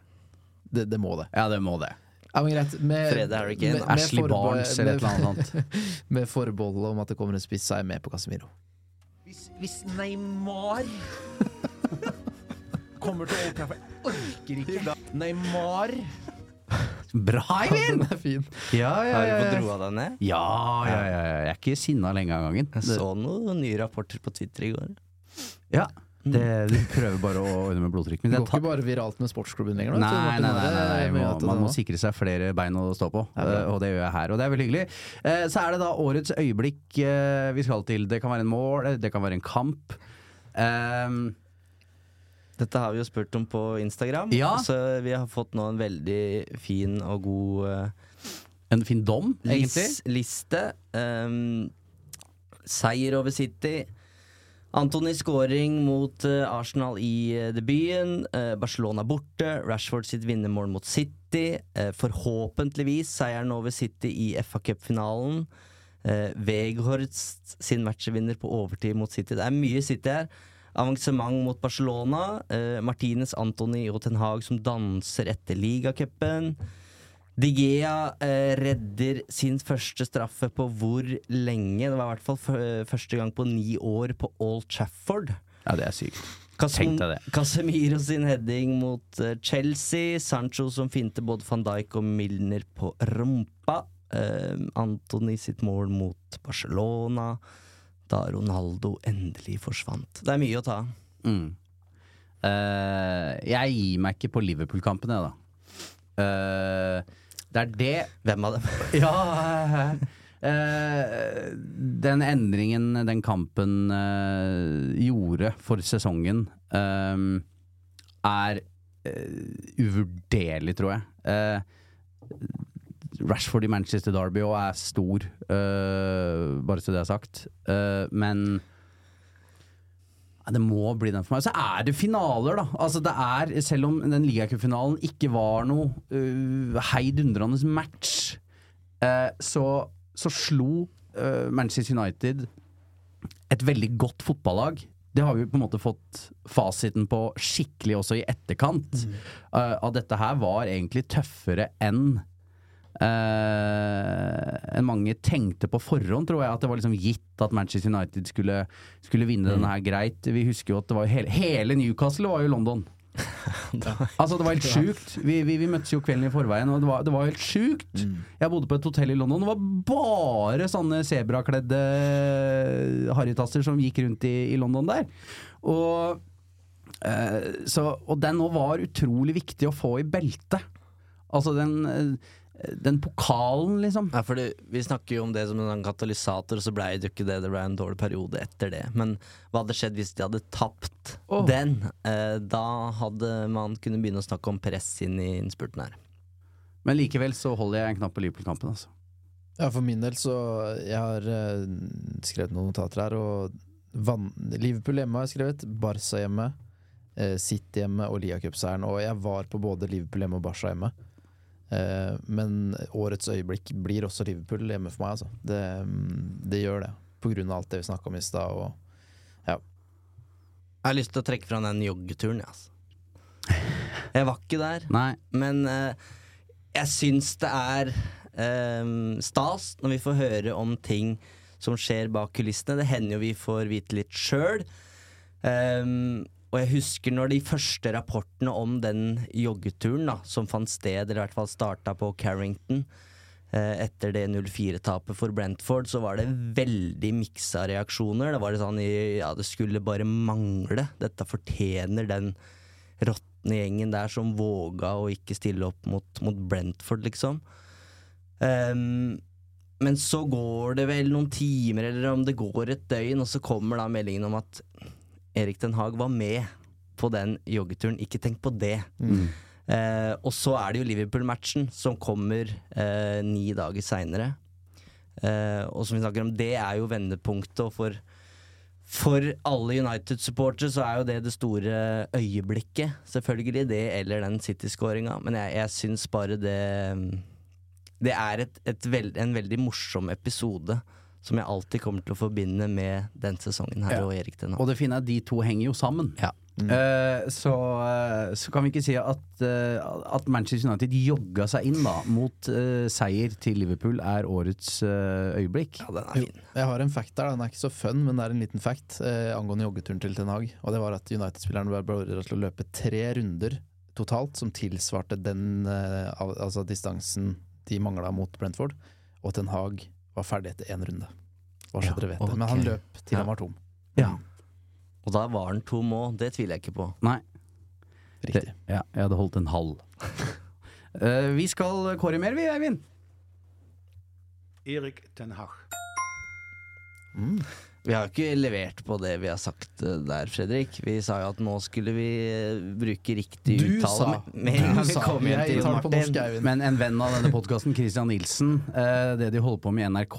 [0.72, 1.26] Det, det må det.
[1.36, 1.92] Ja, det må det.
[2.34, 2.78] Ja, men greit.
[2.80, 3.82] Med, Fred Harry Kane.
[3.92, 6.08] Ashley Barnes eller et eller annet med- sånt.
[6.08, 8.48] Med forbeholdet om at det kommer en spiss, så er jeg med på Casemiro.
[9.28, 10.88] Hvis, hvis Neymar
[13.02, 14.94] kommer til å åpne Jeg orker ikke.
[15.12, 15.92] Neymar
[17.12, 18.04] Bra, Eivind!
[18.04, 18.44] Den er fin.
[18.72, 20.22] Ja, ja, har du ja, fått roa deg ned?
[20.24, 20.44] Ja,
[20.88, 21.34] ja, ja, ja.
[21.48, 22.70] Jeg er ikke sinna lenge av gangen.
[22.78, 24.94] Jeg så noen nye rapporter på Twitter i går.
[25.74, 25.86] ja,
[26.22, 28.20] det, du prøver bare å ordne med blodtrykk.
[28.22, 29.96] Men Det går ikke bare viralt med sportsklubben lenger.
[29.98, 33.24] Nei, nei, nei, nei, nei, må, man må sikre seg flere bein å stå på,
[33.42, 34.30] eh, og det gjør jeg her.
[34.34, 34.84] Og det er veldig hyggelig.
[35.26, 38.06] Eh, Så er det da årets øyeblikk eh, vi skal til.
[38.06, 39.96] Det kan være en mål, det kan være en kamp.
[40.54, 41.34] Ehm,
[42.62, 44.54] Dette har vi jo spurt om på Instagram, Ja.
[44.62, 47.88] så vi har fått nå en veldig fin og god uh,
[48.72, 49.82] en fin dom, egentlig.
[49.84, 50.60] lis liste.
[50.96, 51.66] Um,
[52.64, 53.82] seier over City.
[54.72, 58.22] Antony scoring mot uh, Arsenal i uh, debuten.
[58.32, 59.58] Uh, Barcelona borte.
[59.68, 61.58] Rashford sitt vinnermål mot City.
[61.98, 65.42] forhåpentligvis seieren over City i FA Cup-finalen.
[66.08, 69.36] Uh, Veghorst sin matchvinner på overtid mot City.
[69.36, 70.26] Det er mye City her.
[70.74, 72.42] Avansement mot Barcelona.
[72.48, 76.54] eh, Martinez, Antony og Ten Hag som danser etter ligacupen.
[77.36, 81.88] Digea eh, redder sin første straffe på hvor lenge?
[81.88, 85.32] Det var i hvert fall første gang på ni år på Old Trafford.
[85.66, 86.20] Ja, det er sykt.
[86.62, 86.98] Casem.
[87.32, 90.20] Casemiro sin heading mot eh, Chelsea.
[90.20, 93.82] Sancho som finte både van Dijk og Milner på rumpa.
[94.14, 97.34] Eh, Antony sitt mål mot Barcelona.
[98.12, 100.20] Da Ronaldo endelig forsvant.
[100.20, 100.88] Det er mye å ta av.
[101.24, 101.46] Mm.
[102.42, 105.32] Uh, jeg gir meg ikke på Liverpool-kampen, jeg, da.
[106.18, 106.98] Uh,
[107.52, 107.94] det er det
[108.26, 108.64] Hvem av dem?
[109.00, 109.12] Ja
[110.42, 111.46] uh,
[112.04, 113.92] Den endringen den kampen
[114.98, 118.60] gjorde for sesongen, er
[119.78, 121.62] uvurderlig, tror jeg.
[123.22, 127.46] Eh, Rashford i Manchester Derby og er stor, uh, bare så det er sagt.
[127.68, 128.60] Uh, men
[130.52, 131.44] det må bli den for meg.
[131.46, 132.66] Så er det finaler, da.
[132.82, 138.36] Altså det er, selv om den ligacupfinalen ikke var noe uh, heidundrende match,
[139.04, 139.86] uh, så,
[140.18, 142.46] så slo uh, Manchester United
[143.52, 144.80] et veldig godt fotballag.
[145.12, 149.02] Det har vi på en måte fått fasiten på skikkelig også i etterkant.
[149.52, 152.22] Eh, at dette her var egentlig tøffere enn
[153.02, 156.54] eh, enn mange tenkte på forhånd, tror jeg.
[156.54, 158.62] At det var liksom gitt at Manchester United skulle,
[159.04, 159.54] skulle vinne Mm.
[159.58, 160.22] denne her greit.
[160.32, 162.84] Vi husker jo at det var hele, hele Newcastle var jo London.
[164.20, 165.16] Altså Det var helt sjukt.
[165.20, 168.04] Vi, vi, vi møttes jo kvelden i forveien, og det var, det var helt sjukt.
[168.40, 169.42] Jeg bodde på et hotell i London.
[169.42, 171.80] Det var bare sånne sebrakledde
[173.16, 175.08] harrytasser som gikk rundt i, i London der.
[175.62, 176.20] Og,
[177.04, 180.64] eh, så, og den nå var utrolig viktig å få i beltet.
[181.32, 182.32] Altså den, eh,
[182.70, 184.10] den pokalen, liksom.
[184.14, 184.38] Ja, for
[184.70, 187.26] Vi snakker jo om det som en sånn katalysator, og så ble det jo ikke
[187.26, 187.40] det.
[187.42, 188.84] Det ble en dårlig periode etter det.
[188.94, 189.16] Men
[189.50, 191.42] hva hadde skjedd hvis de hadde tapt oh.
[191.48, 191.78] den?
[192.06, 192.64] Eh, da
[193.00, 195.98] hadde man kunnet begynne å snakke om press inn i innspurten her.
[196.86, 198.74] Men likevel så holder jeg en knapp på Liverpool-kampen.
[198.74, 198.90] Altså.
[199.58, 200.32] Ja, for min del så
[200.80, 201.66] Jeg har eh,
[202.24, 203.52] skrevet noen notater her, og
[203.92, 206.52] van, Liverpool hjemme har jeg skrevet, Barca hjemme,
[207.18, 208.86] eh, City hjemme og Lia-cupseieren.
[208.88, 210.92] Og jeg var på både Liverpool hjemme og Barca hjemme.
[211.72, 215.28] Eh, men årets øyeblikk blir også Liverpool hjemme for meg, altså.
[215.46, 216.92] Det, mm, det gjør det.
[217.22, 218.56] På grunn av alt det vi snakka om i stad.
[218.58, 219.58] Og ja.
[219.58, 222.68] Jeg har lyst til å trekke fram den joggeturen, jeg, altså.
[224.12, 225.14] Jeg var ikke der, Nei.
[225.32, 226.10] men eh,
[226.76, 227.94] jeg syns det er
[228.32, 231.16] Um, stas når vi får høre om ting
[231.62, 232.78] som skjer bak kulissene.
[232.80, 234.64] Det hender jo vi får vite litt sjøl.
[236.52, 241.22] Og jeg husker når de første rapportene om den joggeturen da, som fant sted, eller
[241.22, 242.82] i hvert fall starta på Carrington
[243.56, 246.28] eh, etter det 0-4-tapet for Brentford, så var det
[246.60, 248.34] veldig miksa reaksjoner.
[248.34, 250.90] Det var sånn Ja, det skulle bare mangle.
[251.00, 252.34] Dette fortjener den
[253.00, 257.40] råtne gjengen der som våga å ikke stille opp mot, mot Brentford, liksom.
[258.42, 259.16] Um,
[259.82, 263.40] men så går det vel noen timer, eller om det går et døgn, og så
[263.42, 264.60] kommer da meldingen om at
[265.34, 266.44] Erik Den Haag var med
[267.00, 267.98] på den joggeturen.
[268.02, 268.78] Ikke tenk på det.
[269.70, 274.32] Eh, og så er det jo Liverpool-matchen som kommer eh, ni dager seinere.
[275.22, 277.62] Eh, og som vi snakker om, det er jo vendepunktet.
[277.64, 277.98] Og for,
[278.84, 281.76] for alle United-supportere så er jo det det store
[282.18, 282.98] øyeblikket.
[283.08, 285.20] Selvfølgelig det, eller den City-skåringa.
[285.24, 286.58] Men jeg, jeg syns bare det
[288.02, 290.80] Det er et, et veld, en veldig morsom episode.
[291.22, 294.04] Som jeg alltid kommer til å forbinde med den sesongen her Ja.
[294.04, 294.40] og Erik.
[294.58, 296.14] Og det fine er at de to henger jo sammen.
[296.18, 296.32] Ja.
[296.60, 301.70] Eh, så, uh, så kan vi ikke si at, uh, at Manchester United jogga seg
[301.70, 302.50] inn da mot
[302.92, 305.80] seier til Liverpool er årets øyeblikk.
[305.80, 306.42] Ja, den er fin.
[306.58, 308.62] jeg har en fact der, den er ikke så fun, men det er en liten
[308.62, 310.50] fact angående joggeturen til Ten Hag.
[310.60, 313.56] Og det var at United-spilleren ble beordret til å løpe tre runder
[313.96, 317.36] totalt, som tilsvarte den altså distansen
[317.68, 318.76] de mangla mot Brentford.
[319.22, 321.08] Og Ten Hag var ferdig etter én runde.
[321.72, 322.36] Bare så Ja, dere vet det.
[322.36, 323.18] Men han løp til Ja.
[323.22, 323.54] han var tom.
[323.96, 324.10] Ja.
[325.06, 326.94] Og da var han tom òg, det tviler jeg ikke på.
[327.02, 327.18] Nei.
[328.22, 328.44] Riktig.
[328.44, 329.80] Det, ja, jeg hadde holdt en halv.
[331.02, 332.82] uh, vi skal kåre mer, vi, Eivind.
[334.64, 335.48] Erik Ten Hag.
[337.84, 340.76] Vi har jo ikke levert på det vi har sagt eh, der, Fredrik.
[340.86, 344.22] Vi sa jo at nå skulle vi eh, bruke riktig Du uttale sa.
[344.32, 345.00] med- med Du sa.
[345.02, 348.06] kom igjen Jeg til tar det på norsk, Men en venn av denne podkasten, Christian
[348.12, 350.18] Nilsen, eh, det de holder på med i NRK,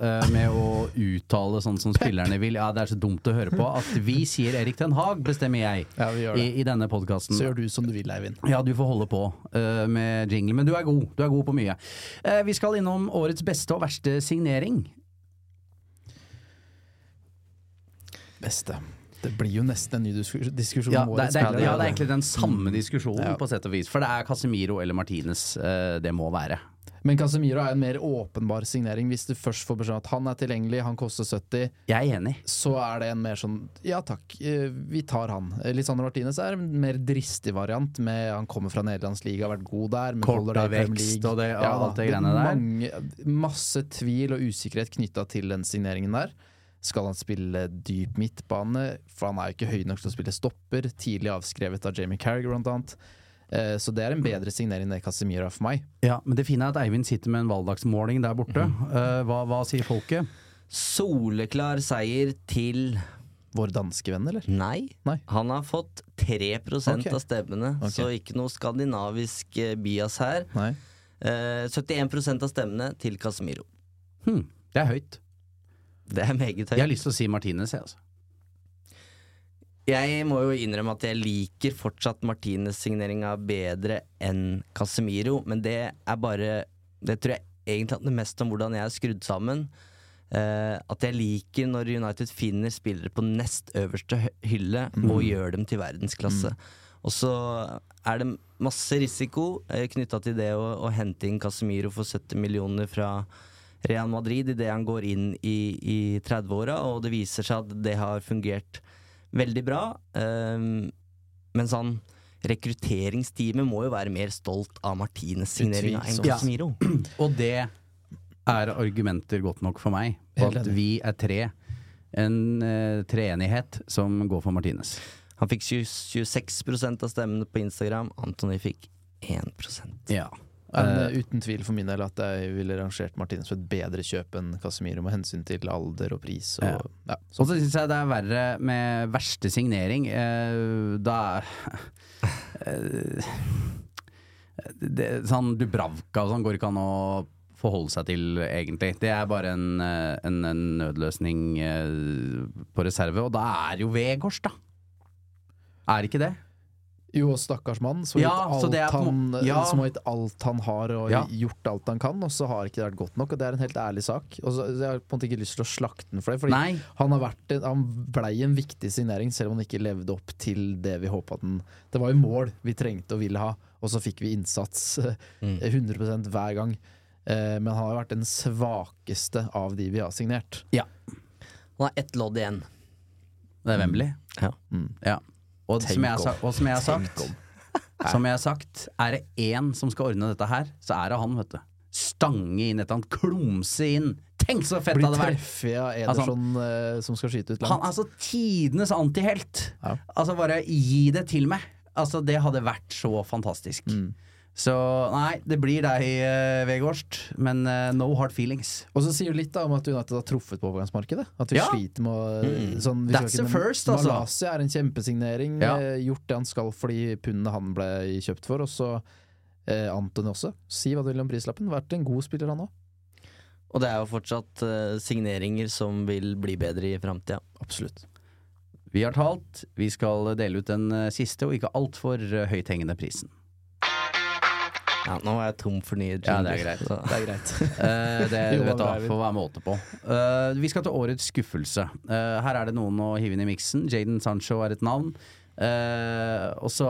[0.00, 3.54] eh, med å uttale sånn som spillerne vil Ja, det er så dumt å høre
[3.54, 3.68] på.
[3.78, 6.58] At vi sier Erik Ten Hag, bestemmer jeg, Ja, vi gjør i, det.
[6.64, 7.38] i denne podkasten.
[7.38, 8.42] Så gjør du som du vil, Eivind.
[8.50, 9.22] Ja, du får holde på
[9.54, 11.06] eh, med jingle, men du er god.
[11.14, 11.78] Du er god på mye.
[12.26, 14.82] Eh, vi skal innom årets beste og verste signering.
[18.44, 18.76] Beste.
[19.24, 20.12] Det blir jo nesten en ny
[20.52, 23.38] diskusjon Ja, det, det, det, ja, det er egentlig den samme diskusjonen, Ja.
[23.40, 23.88] på sett og vis.
[23.88, 26.58] For det er Casemiro eller Martinez eh, det må være.
[27.04, 29.08] Men Casemiro er en mer åpenbar signering.
[29.12, 32.16] Hvis du først får beskjed om at han er tilgjengelig, han koster 70, Jeg er
[32.18, 32.34] enig.
[32.48, 35.50] så er det en mer sånn ja takk, eh, vi tar han.
[35.76, 37.98] Lisandro Martinez er en mer dristig variant.
[38.04, 40.20] Med, han kommer fra Nederlands liga, har vært god der.
[40.24, 42.54] Kort av vekst og det- ja, ja, alt det greiene der.
[42.54, 42.92] Mange,
[43.24, 46.32] masse tvil og usikkerhet knytta til den signeringen der.
[46.84, 48.98] Skal han spille dyp midtbane?
[49.08, 50.90] For han er jo ikke høy nok til å spille stopper.
[51.00, 52.96] Tidlig avskrevet av Jamie Carriger, blant annet.
[53.48, 55.84] Eh, Så det er en bedre signering enn er for meg.
[56.02, 58.68] Ja, Men det fine er at Eivind sitter med en valgdagsmåling der borte.
[58.68, 60.28] Eh, hva, hva sier folket?
[60.68, 62.98] Soleklar seier til
[63.54, 64.42] Vår danske venn, eller?
[64.50, 64.88] Nei.
[65.06, 65.20] Nei.
[65.30, 67.12] Han har fått 3 okay.
[67.12, 67.92] av stemmene, okay.
[67.94, 70.48] så ikke noe skandinavisk eh, bias her.
[70.56, 70.72] Nei.
[71.22, 73.62] Eh, 71% av stemmene til Casemiro.
[74.26, 74.48] Hmm.
[74.74, 75.20] det er høyt.
[76.04, 78.00] Det er meget Jeg har lyst til å si Martinez, jeg, altså.
[79.84, 86.20] Jeg må jo innrømme at jeg liker fortsatt Martinez-signeringa bedre enn Casemiro, men det er
[86.20, 86.62] bare
[87.04, 89.66] Det tror jeg egentlig handler mest om hvordan jeg er skrudd sammen.
[90.34, 95.52] Uh, at jeg liker når United finner spillere på nest øverste hylle hylle og gjør
[95.54, 96.54] dem til verdensklasse.
[97.04, 97.34] Og så
[98.08, 98.30] er det
[98.64, 103.26] masse risiko uh, knytta til det å, å hente inn Casemiro for 70 millioner fra
[103.84, 107.96] Real Madrid idet han går inn i, i 30-åra, og det viser seg at det
[108.00, 108.80] har fungert
[109.34, 109.82] veldig bra.
[110.16, 110.88] Um,
[111.54, 111.96] men han
[112.44, 116.72] rekrutteringsteamet må jo være mer stolt av Martines signering enn Casemiro.
[116.80, 117.00] Ja.
[117.24, 121.40] Og det er argumenter godt nok for meg på at vi er tre.
[122.14, 124.98] En uh, treenighet som går for Martines.
[125.40, 128.88] Han fikk 26% av stemmene på Instagram, Antony fikk
[129.24, 130.28] 1% Ja.
[130.74, 133.68] Men Eh, eh, uten tvil for min del at jeg ville rangert Martinez som et
[133.70, 136.56] bedre kjøp enn Casemiro med hensyn til alder og pris.
[136.58, 136.80] Og, Ja.
[137.12, 137.18] ja.
[137.30, 140.08] Så syns jeg det er verre med verste signering.
[140.10, 141.42] Uh, da
[142.66, 143.30] uh,
[144.98, 146.90] det, Sånn Dubravka og sånn går ikke an å
[147.64, 148.92] forholde seg til, egentlig.
[149.00, 154.42] Det er bare en, en, en nødløsning uh, på reserve, og da er jo Vegårs,
[154.44, 154.52] da.
[155.94, 156.34] Er ikke det?
[157.14, 159.60] Jo, stakkars mann som har Ja, gitt alt er han, ja.
[159.70, 161.20] som har gitt alt han har og Ja.
[161.30, 163.32] gjort alt han kan, og så har ikke det vært godt nok.
[163.32, 164.38] Og det er en helt ærlig sak.
[164.42, 166.40] Og så, jeg har på en måte ikke lyst til å slakte den for det.
[166.42, 166.80] Fordi Nei.
[166.98, 170.74] han, har vært, han blei en viktig signering, selv om han ikke levde opp til
[170.82, 171.62] det vi håpa den
[171.92, 175.14] Det var jo mål vi trengte og ville ha, og så fikk vi innsats eh,
[175.40, 175.58] Mm.
[175.60, 176.76] 100% hver gang.
[177.26, 180.64] Eh, Men han har vært den svakeste av de vi har signert.
[180.72, 180.82] Ja.
[181.78, 182.62] Han har ett lodd igjen.
[183.64, 184.12] Det er Wembley.
[184.42, 184.50] Ja.
[185.06, 185.20] Ja.
[185.68, 187.22] Og, som jeg, og som jeg har sagt
[188.12, 191.18] Som jeg har sagt, er det én som skal ordne dette her, så er det
[191.22, 191.60] han, vet du.
[191.94, 194.08] Stange inn et eller annet, klumse inn.
[194.44, 195.38] Tenk så fett det hadde vært!
[195.38, 197.86] treffet av Altså, Ederson eh, som skal skyte ut Han langt.
[197.86, 199.62] er altså tidenes antihelt.
[199.78, 199.94] Ja.
[200.12, 201.64] Altså, bare gi det til meg.
[201.96, 203.86] Altså, det hadde vært så fantastisk.
[203.88, 204.10] Mm.
[204.54, 204.70] Så
[205.10, 208.84] nei, det blir deg, uh, Vegårst, men uh, no hard feelings.
[208.94, 211.24] Og så sier du litt da om at United har truffet på overgangsmarkedet.
[211.42, 211.66] At vi Ja.
[211.72, 214.12] sliter med å sånn, That's the first, altså.
[214.12, 215.58] Malaysia er en kjempesignering.
[215.60, 215.74] Ja.
[215.82, 217.90] eh, Gjort det han skal for de pundene han ble
[218.22, 218.62] kjøpt for.
[218.62, 219.02] Og så
[219.66, 220.54] eh, Anton også.
[220.70, 221.66] Si hva du vil om prislappen.
[221.74, 222.70] Vært en god spiller, han òg.
[223.74, 227.40] Og det er jo fortsatt uh, signeringer som vil bli bedre i framtida.
[227.58, 228.04] Absolutt.
[228.94, 229.64] Vi har talt.
[229.74, 233.32] Vi skal dele ut den eh, siste og ikke altfor uh, høythengende prisen.
[235.04, 236.80] Ja, nå er jeg tom for nye Ja, det er greit.
[236.88, 237.50] så- Det er greit.
[237.60, 239.74] uh, det Jo, vet du, får være måte på.
[240.08, 241.84] Uh, vi skal til årets skuffelse.
[242.08, 243.84] Uh, her er det noen å hive inn i miksen.
[243.92, 245.12] Jaden Sancho er et navn.
[245.54, 246.88] Eh, og så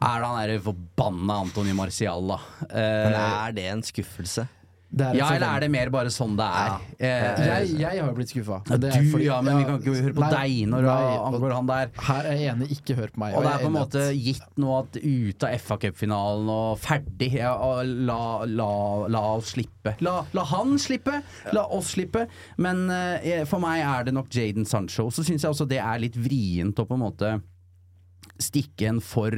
[0.00, 2.36] er det han derre forbanna Antony Marcial, da.
[2.70, 4.46] Eh, Men er det en skuffelse?
[4.90, 6.72] Er ja, eller er det mer bare sånn det er?
[6.98, 8.56] Eh, jeg, jeg har jo blitt skuffa.
[8.66, 8.88] ja, du,
[9.22, 11.92] ja, men vi kan ikke høre på nei, deg når nei, og angår han der.
[12.08, 13.36] Her er jeg enig, ikke hør på meg.
[13.38, 16.80] Og det er på en måte at- gitt nå at ute av FA Cup-finalen og
[16.82, 17.30] ferdig.
[17.38, 18.18] Ja, og la,
[18.50, 18.70] la,
[19.14, 19.94] la oss slippe.
[20.02, 21.20] La, la han slippe,
[21.54, 22.26] la oss slippe.
[22.58, 25.06] Men eh, for meg er det nok Jaden Sancho.
[25.14, 27.36] Så syns jeg også det er litt vrient å på en måte
[28.40, 29.34] stikke en for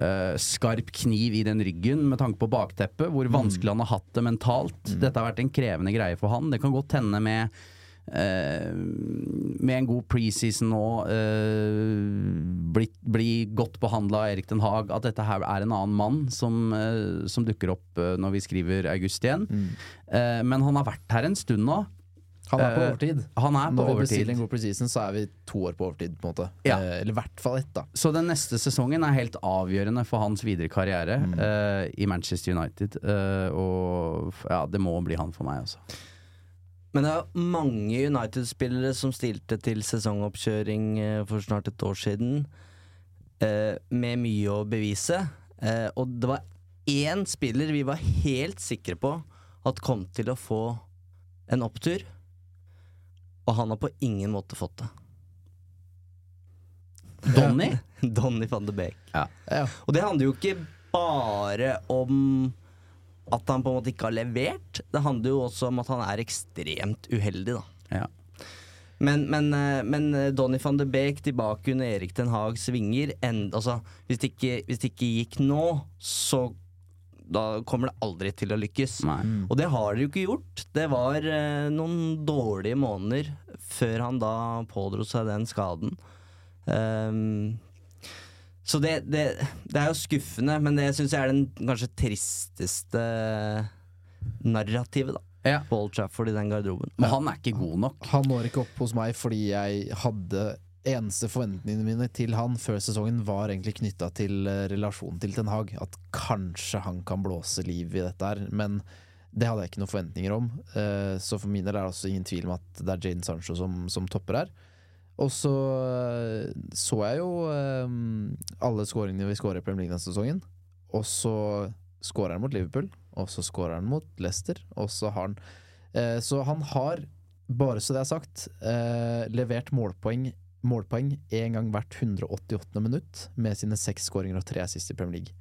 [0.00, 4.10] eh, skarp kniv i den ryggen med tanke på bakteppet, hvor vanskelig han har hatt
[4.16, 4.82] det mentalt.
[4.96, 6.50] Dette har vært en krevende greie for han.
[6.52, 7.54] Det kan godt hende med
[8.12, 8.72] uh,
[9.62, 15.06] med en god preseason nå, uh, bli, bli godt behandla av Erik Den Haag, at
[15.06, 18.88] dette her er en annen mann som, eh, som dukker opp eh, når vi skriver
[18.92, 19.46] august igjen.
[20.08, 21.82] Eh, men han har vært her en stund nå.
[22.52, 23.20] Han er på Eh, overtid.
[23.40, 24.08] Han er på Når vi overtid.
[24.08, 26.48] bestiller en god preseason, så er vi to år på overtid, på en måte.
[26.68, 26.76] Ja.
[26.78, 27.84] Eh, eller i hvert fall ett, da.
[27.94, 32.98] Så den neste sesongen er helt avgjørende for hans videre karriere eh, i Manchester United.
[33.02, 35.78] Eh, og ja, det må bli han for meg, altså.
[36.92, 42.42] Men det er mange United-spillere som stilte til sesongoppkjøring for snart et år siden,
[43.40, 45.22] eh, med mye å bevise.
[45.62, 46.42] Eh, og det var
[46.90, 49.14] én spiller vi var helt sikre på
[49.64, 50.78] at kom til å få
[51.48, 52.02] en opptur,
[53.44, 54.90] og han har på ingen måte fått det.
[57.36, 57.70] Donny?
[58.00, 58.98] Donny van de Beek.
[59.12, 59.26] Ja.
[59.86, 60.56] Og det handler jo ikke
[60.92, 62.52] bare om
[63.32, 64.82] at han på en måte ikke har levert.
[64.92, 67.62] Det handler jo også om at han er ekstremt uheldig, da.
[67.92, 68.08] Ja.
[69.02, 73.14] Men, men, eh, men eh, Donny van de Beek tilbake under Erik Den Haag svinger
[73.20, 75.64] en, altså, hvis, det ikke, hvis det ikke gikk nå,
[75.98, 76.44] så
[77.32, 79.00] da kommer det aldri til å lykkes.
[79.08, 79.20] Nei.
[79.48, 80.64] Og det har det jo ikke gjort.
[80.76, 83.32] Det var eh, noen dårlige måneder
[83.72, 84.34] før han da
[84.70, 85.94] pådro seg den skaden.
[86.66, 87.58] Um,
[88.62, 89.24] så det, det,
[89.66, 93.02] det er jo skuffende, men det syns jeg er den kanskje tristeste
[94.46, 95.22] narrativet, da.
[95.42, 95.62] Ja.
[95.66, 96.92] På Old Trafford i den garderoben.
[97.02, 98.04] Men han er ikke god nok.
[98.12, 100.44] Han når ikke opp hos meg fordi jeg hadde
[100.82, 105.50] Eneste forventningene mine til han før sesongen var egentlig knytta til eh, relasjonen til Ten
[105.52, 105.70] Hag.
[105.78, 108.40] At kanskje han kan blåse liv i dette her.
[108.50, 108.80] Men
[109.30, 110.48] det hadde jeg ikke noen forventninger om.
[110.74, 113.22] Eh, Så for min del er det også ingen tvil om at det er Jane
[113.22, 114.52] Sancho som, som topper her.
[115.22, 115.54] Og så
[115.86, 120.42] eh, så jeg jo alle skåringene vi skårer i Premier League denne sesongen.
[120.90, 121.36] Og så
[122.02, 125.36] skårer han mot Liverpool, og så skårer han mot Leicester, og så har han
[126.24, 127.04] Så han har,
[127.52, 128.48] bare så det er sagt,
[129.30, 130.30] levert målpoeng
[130.66, 132.80] Målpoeng én gang hvert 188.
[132.80, 135.34] minutt med sine seks skåringer og tre assist i Premier League.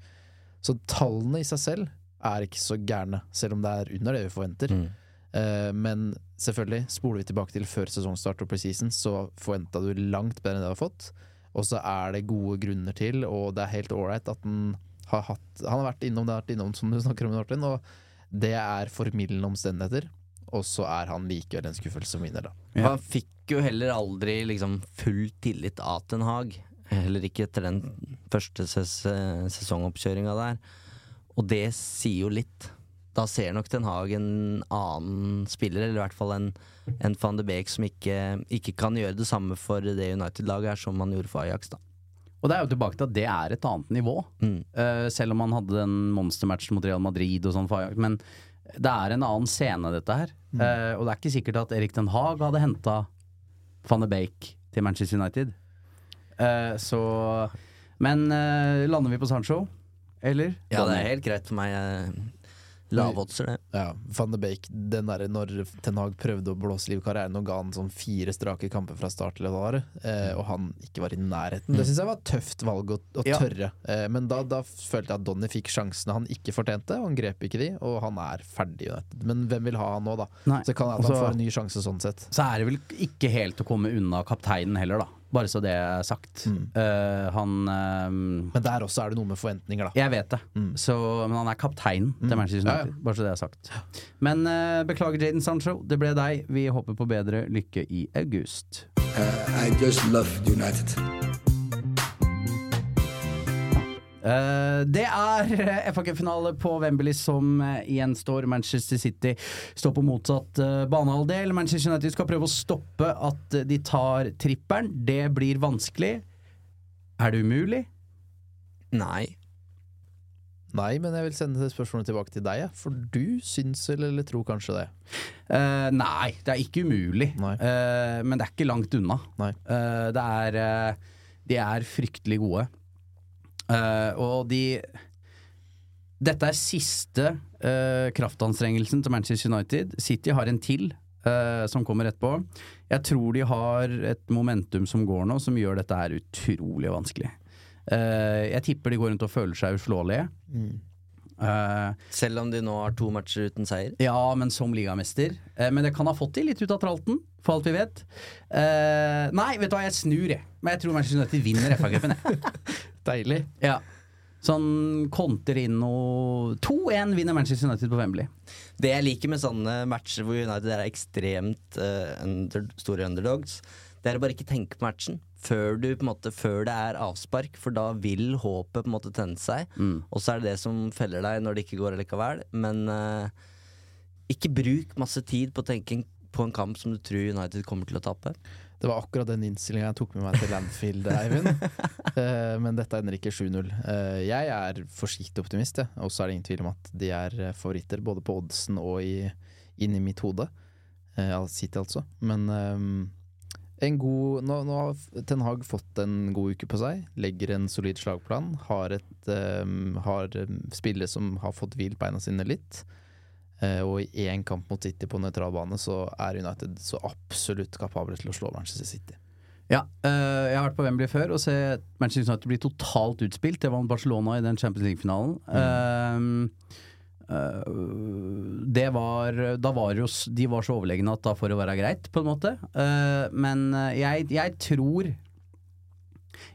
[0.61, 1.89] Så tallene i seg selv
[2.25, 4.73] er ikke så gærne, selv om det er under det vi forventer.
[4.77, 4.87] Mm.
[5.31, 6.11] Uh, men
[6.41, 10.65] selvfølgelig, spoler vi tilbake til før sesongstart og preseason, så forventa du langt bedre enn
[10.65, 11.11] det du har fått.
[11.57, 14.73] Og så er det gode grunner til, og det er helt ålreit at han
[15.11, 17.65] har hatt Han har vært innom det, har vært innom, som du snakker om, Martin,
[17.67, 17.81] og
[18.31, 20.07] det er formildende omstendigheter.
[20.51, 22.51] Og så er han likevel en skuffelse som vinner, da.
[22.75, 22.91] Ja.
[22.91, 26.57] Han fikk jo heller aldri liksom full tillit av Ten Hag.
[26.91, 27.81] Heller ikke etter den
[28.31, 28.99] første ses
[29.55, 30.61] sesongoppkjøringa der.
[31.39, 32.67] Og det sier jo litt.
[33.15, 34.29] Da ser nok Ten Hag en
[34.71, 36.49] annen spiller, eller i hvert fall en,
[36.99, 38.17] en van de Beek som ikke,
[38.51, 41.73] ikke kan gjøre det samme for det United-laget her som han gjorde for Ajax.
[41.73, 41.79] da
[42.39, 44.15] Og det er jo tilbake til at det er et annet nivå.
[44.43, 44.61] Mm.
[44.75, 47.99] Uh, selv om han hadde den monstermatchen mot Real Madrid og sånn for Ajax.
[47.99, 48.19] Men
[48.77, 50.31] det er en annen scene, dette her.
[50.51, 52.95] Eh, og det er ikke sikkert at Erik Den Haag hadde henta
[53.89, 55.53] van de Bake til Manchester United.
[56.37, 57.01] Eh, så
[58.01, 59.67] Men eh, lander vi på Sancho?
[60.21, 60.55] Eller?
[60.69, 61.73] Ja, det er helt greit for meg.
[62.97, 63.57] Lavoddser, det.
[63.77, 67.37] Ja, Van de Beek, den der, når Ten Hag prøvde å blåse liv i karrieren
[67.39, 71.03] og ga han sånn fire strake kamper fra start, til det eh, og han ikke
[71.05, 71.75] var i nærheten.
[71.77, 73.37] Det syns jeg var et tøft valg å, å Ja.
[73.39, 73.71] tørre.
[73.87, 77.15] Eh, men da, da følte jeg at Donny fikk sjansene han ikke fortjente, og han
[77.19, 78.87] grep ikke de, og han er ferdig.
[78.87, 79.23] i United.
[79.31, 80.27] Men hvem vil ha han nå, da?
[80.51, 80.61] Nei.
[80.67, 82.27] Så kan det at han får en ny sjanse sånn sett.
[82.31, 85.07] Så er det vel ikke helt å komme unna kapteinen heller, da.
[85.31, 86.45] Bare så det er sagt.
[86.47, 89.95] Eh, han uh, Men der også er det noe med forventninger, da.
[89.97, 90.41] Jeg vet det.
[90.79, 90.95] Så,
[91.27, 93.01] men han er kapteinen til Manchester Ja, ja.
[93.01, 93.71] Bare så det er sagt.
[94.19, 95.79] Men uh, beklager, Jaden Sancho.
[95.87, 96.45] Det ble deg.
[96.51, 98.85] Vi håper på bedre lykke i august.
[98.99, 101.30] Uh, I just love United.
[104.21, 108.45] Eh, det er eh, FA-cupfinale på Wembley som uh, gjenstår.
[108.49, 109.33] Manchester City
[109.73, 111.55] står på motsatt uh, banehalvdel.
[111.57, 114.91] Manchester United skal prøve å stoppe at eh, de tar trippelen.
[115.07, 116.19] Det blir vanskelig.
[117.21, 117.85] Er det umulig?
[118.93, 119.25] Nei.
[120.77, 124.45] Nei, men jeg vil sende spørsmålet tilbake til deg, for du syns eller, eller tror
[124.47, 124.85] kanskje det.
[125.51, 127.33] Uh, nei, det er ikke umulig.
[127.35, 129.19] Eh, men det er ikke langt unna.
[129.41, 131.09] Eh, det er eh,
[131.51, 132.69] De er fryktelig gode.
[133.71, 134.81] Eh, og de
[136.21, 139.95] Dette er siste uh, kraftanstrengelsen til Manchester United.
[139.97, 140.91] City har en til
[141.25, 142.35] uh, som kommer etterpå.
[142.91, 147.31] Jeg tror de har et momentum som går nå, som gjør dette her utrolig vanskelig.
[147.91, 150.27] Jeg tipper de går rundt og føler seg uslåelige.
[151.41, 153.95] Eh, Selv om de nå har to matcher uten seier.
[154.01, 155.33] ja, men som ligamester.
[155.57, 158.03] Uh, men det kan ha fått de litt ut av tralten, for alt vi vet.
[158.53, 160.45] Uh, nei, vet du hva, jeg snur, jeg.
[160.61, 162.37] Men jeg tror Manchester United vinner FA-cupen, jeg.
[163.09, 163.39] Deilig.
[163.63, 163.79] Ja.
[164.41, 168.29] Sånn konter inn noe 2-1 vinner Manchester United på Wembley.
[168.81, 173.59] Det jeg liker med sånne matcher hvor United er ekstremt uh, under, store underdogs,
[174.01, 176.75] det er å bare ikke tenke på matchen før, du, på en måte, før det
[176.87, 179.69] er avspark, for da vil håpet på en måte tenne seg.
[180.09, 182.43] Og så er det det som feller deg når det ikke går likevel.
[182.53, 183.47] Men eh,
[184.31, 187.89] ikke bruk masse tid på å tenke på en kamp som du tror United kommer
[187.89, 188.33] til å tape.
[188.81, 191.49] Det var akkurat den innstillinga jeg tok med meg til Landfield, Eivind.
[192.15, 193.67] uh, men dette ender ikke 7-0.
[193.85, 195.83] Uh, jeg er forsiktig optimist.
[196.01, 198.79] Og så er det ingen tvil om at de er eh, favoritter, både på oddsen
[198.81, 199.27] og i,
[199.85, 200.47] inni mitt hode.
[201.13, 202.01] Uh, City, altså.
[202.25, 202.87] Men eh,
[203.81, 207.05] en god nå, nå har Ten Hag fått en god uke på seg.
[207.19, 208.53] Legger en solid slagplan.
[208.67, 209.29] Har, et,
[209.63, 212.83] um, har eh, spillere som har fått hvilt beina sine litt.
[213.61, 217.77] Uh, og i én kamp mot City på nøytral bane, så er United så absolutt
[217.77, 219.17] kapable til å slå Manchester City.
[219.71, 223.61] Ja, uh, jeg har vært på Wembley før og ser Manchester United bli totalt utspilt.
[223.63, 225.37] Det var Barcelona i den Champions League-finalen.
[225.47, 226.49] Mm.
[226.49, 226.87] eh,
[227.31, 232.09] det var Da var jo De var så overlegne at da får det være greit,
[232.11, 232.53] på en måte.
[232.73, 235.11] Eh, men eh, jeg, jeg tror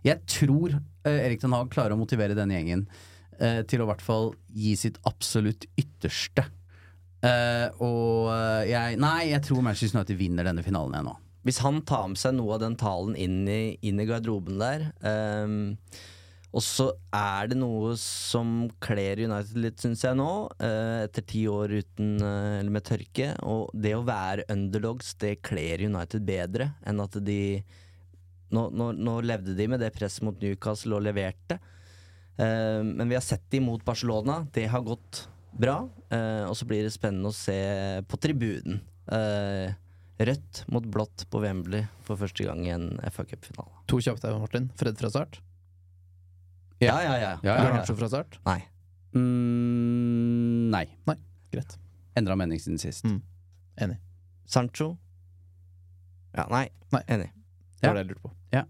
[0.07, 2.87] Jeg tror eh, Erik Den Haag klarer å motivere denne gjengen
[3.39, 6.47] eh, til å i hvert fall gi sitt absolutt ytterste.
[7.25, 11.17] Eh, og eh, jeg Nei, jeg tror Manchester United vinner denne finalen, ennå.
[11.47, 14.89] Hvis han tar med seg noe av den talen inn i, inn i garderoben der
[15.07, 15.77] ehm,
[16.57, 21.43] Og så er det noe som kler United litt, syns jeg nå, eh, etter ti
[21.53, 23.35] år uten eh, Eller med tørke.
[23.45, 27.61] Og det å være underdogs, det kler United bedre enn at de
[28.57, 31.59] nå, nå, nå levde de med det presset mot Newcastle og leverte.
[32.41, 34.41] Eh, men vi har sett de mot Barcelona.
[34.53, 35.27] Det har gått
[35.57, 35.83] bra.
[36.13, 37.57] og så blir det spennende å se
[38.05, 38.83] på tribunen.
[40.21, 43.73] Rødt mot blått på Wembley for første gang i en FA Cup-finale.
[43.89, 44.69] To kjappe, Martin.
[44.77, 45.41] Fred fra start.
[46.83, 47.19] Ja, ja, ja.
[47.19, 47.57] Ja, ja, ja.
[47.65, 48.39] Garnaccio fra start.
[48.47, 48.61] Nei.
[49.17, 50.85] Mm, nei.
[51.53, 51.77] Greit.
[52.17, 53.05] Endra mening siden sist.
[53.09, 53.21] Mm.
[53.81, 53.99] Enig.
[54.49, 54.95] Sancho?
[56.37, 56.67] Ja, nei.
[56.93, 57.03] Nei.
[57.09, 57.31] Enig.
[57.81, 58.33] Det var det jeg lurte på.
[58.55, 58.65] Ja.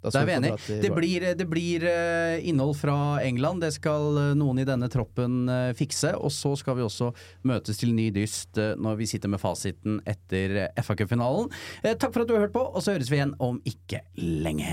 [0.00, 0.76] Da er vi enige.
[0.80, 3.60] Det blir, det blir eh, innhold fra England.
[3.66, 6.14] Det skal eh, noen i denne troppen eh, fikse.
[6.16, 7.10] Og så skal vi også
[7.50, 11.50] møtes til ny dyst eh, når vi sitter med fasiten etter FA Cup-finalen.
[11.84, 14.00] Eh, Takk for at du har hørt på, og så høres vi igjen om ikke
[14.16, 14.72] lenge.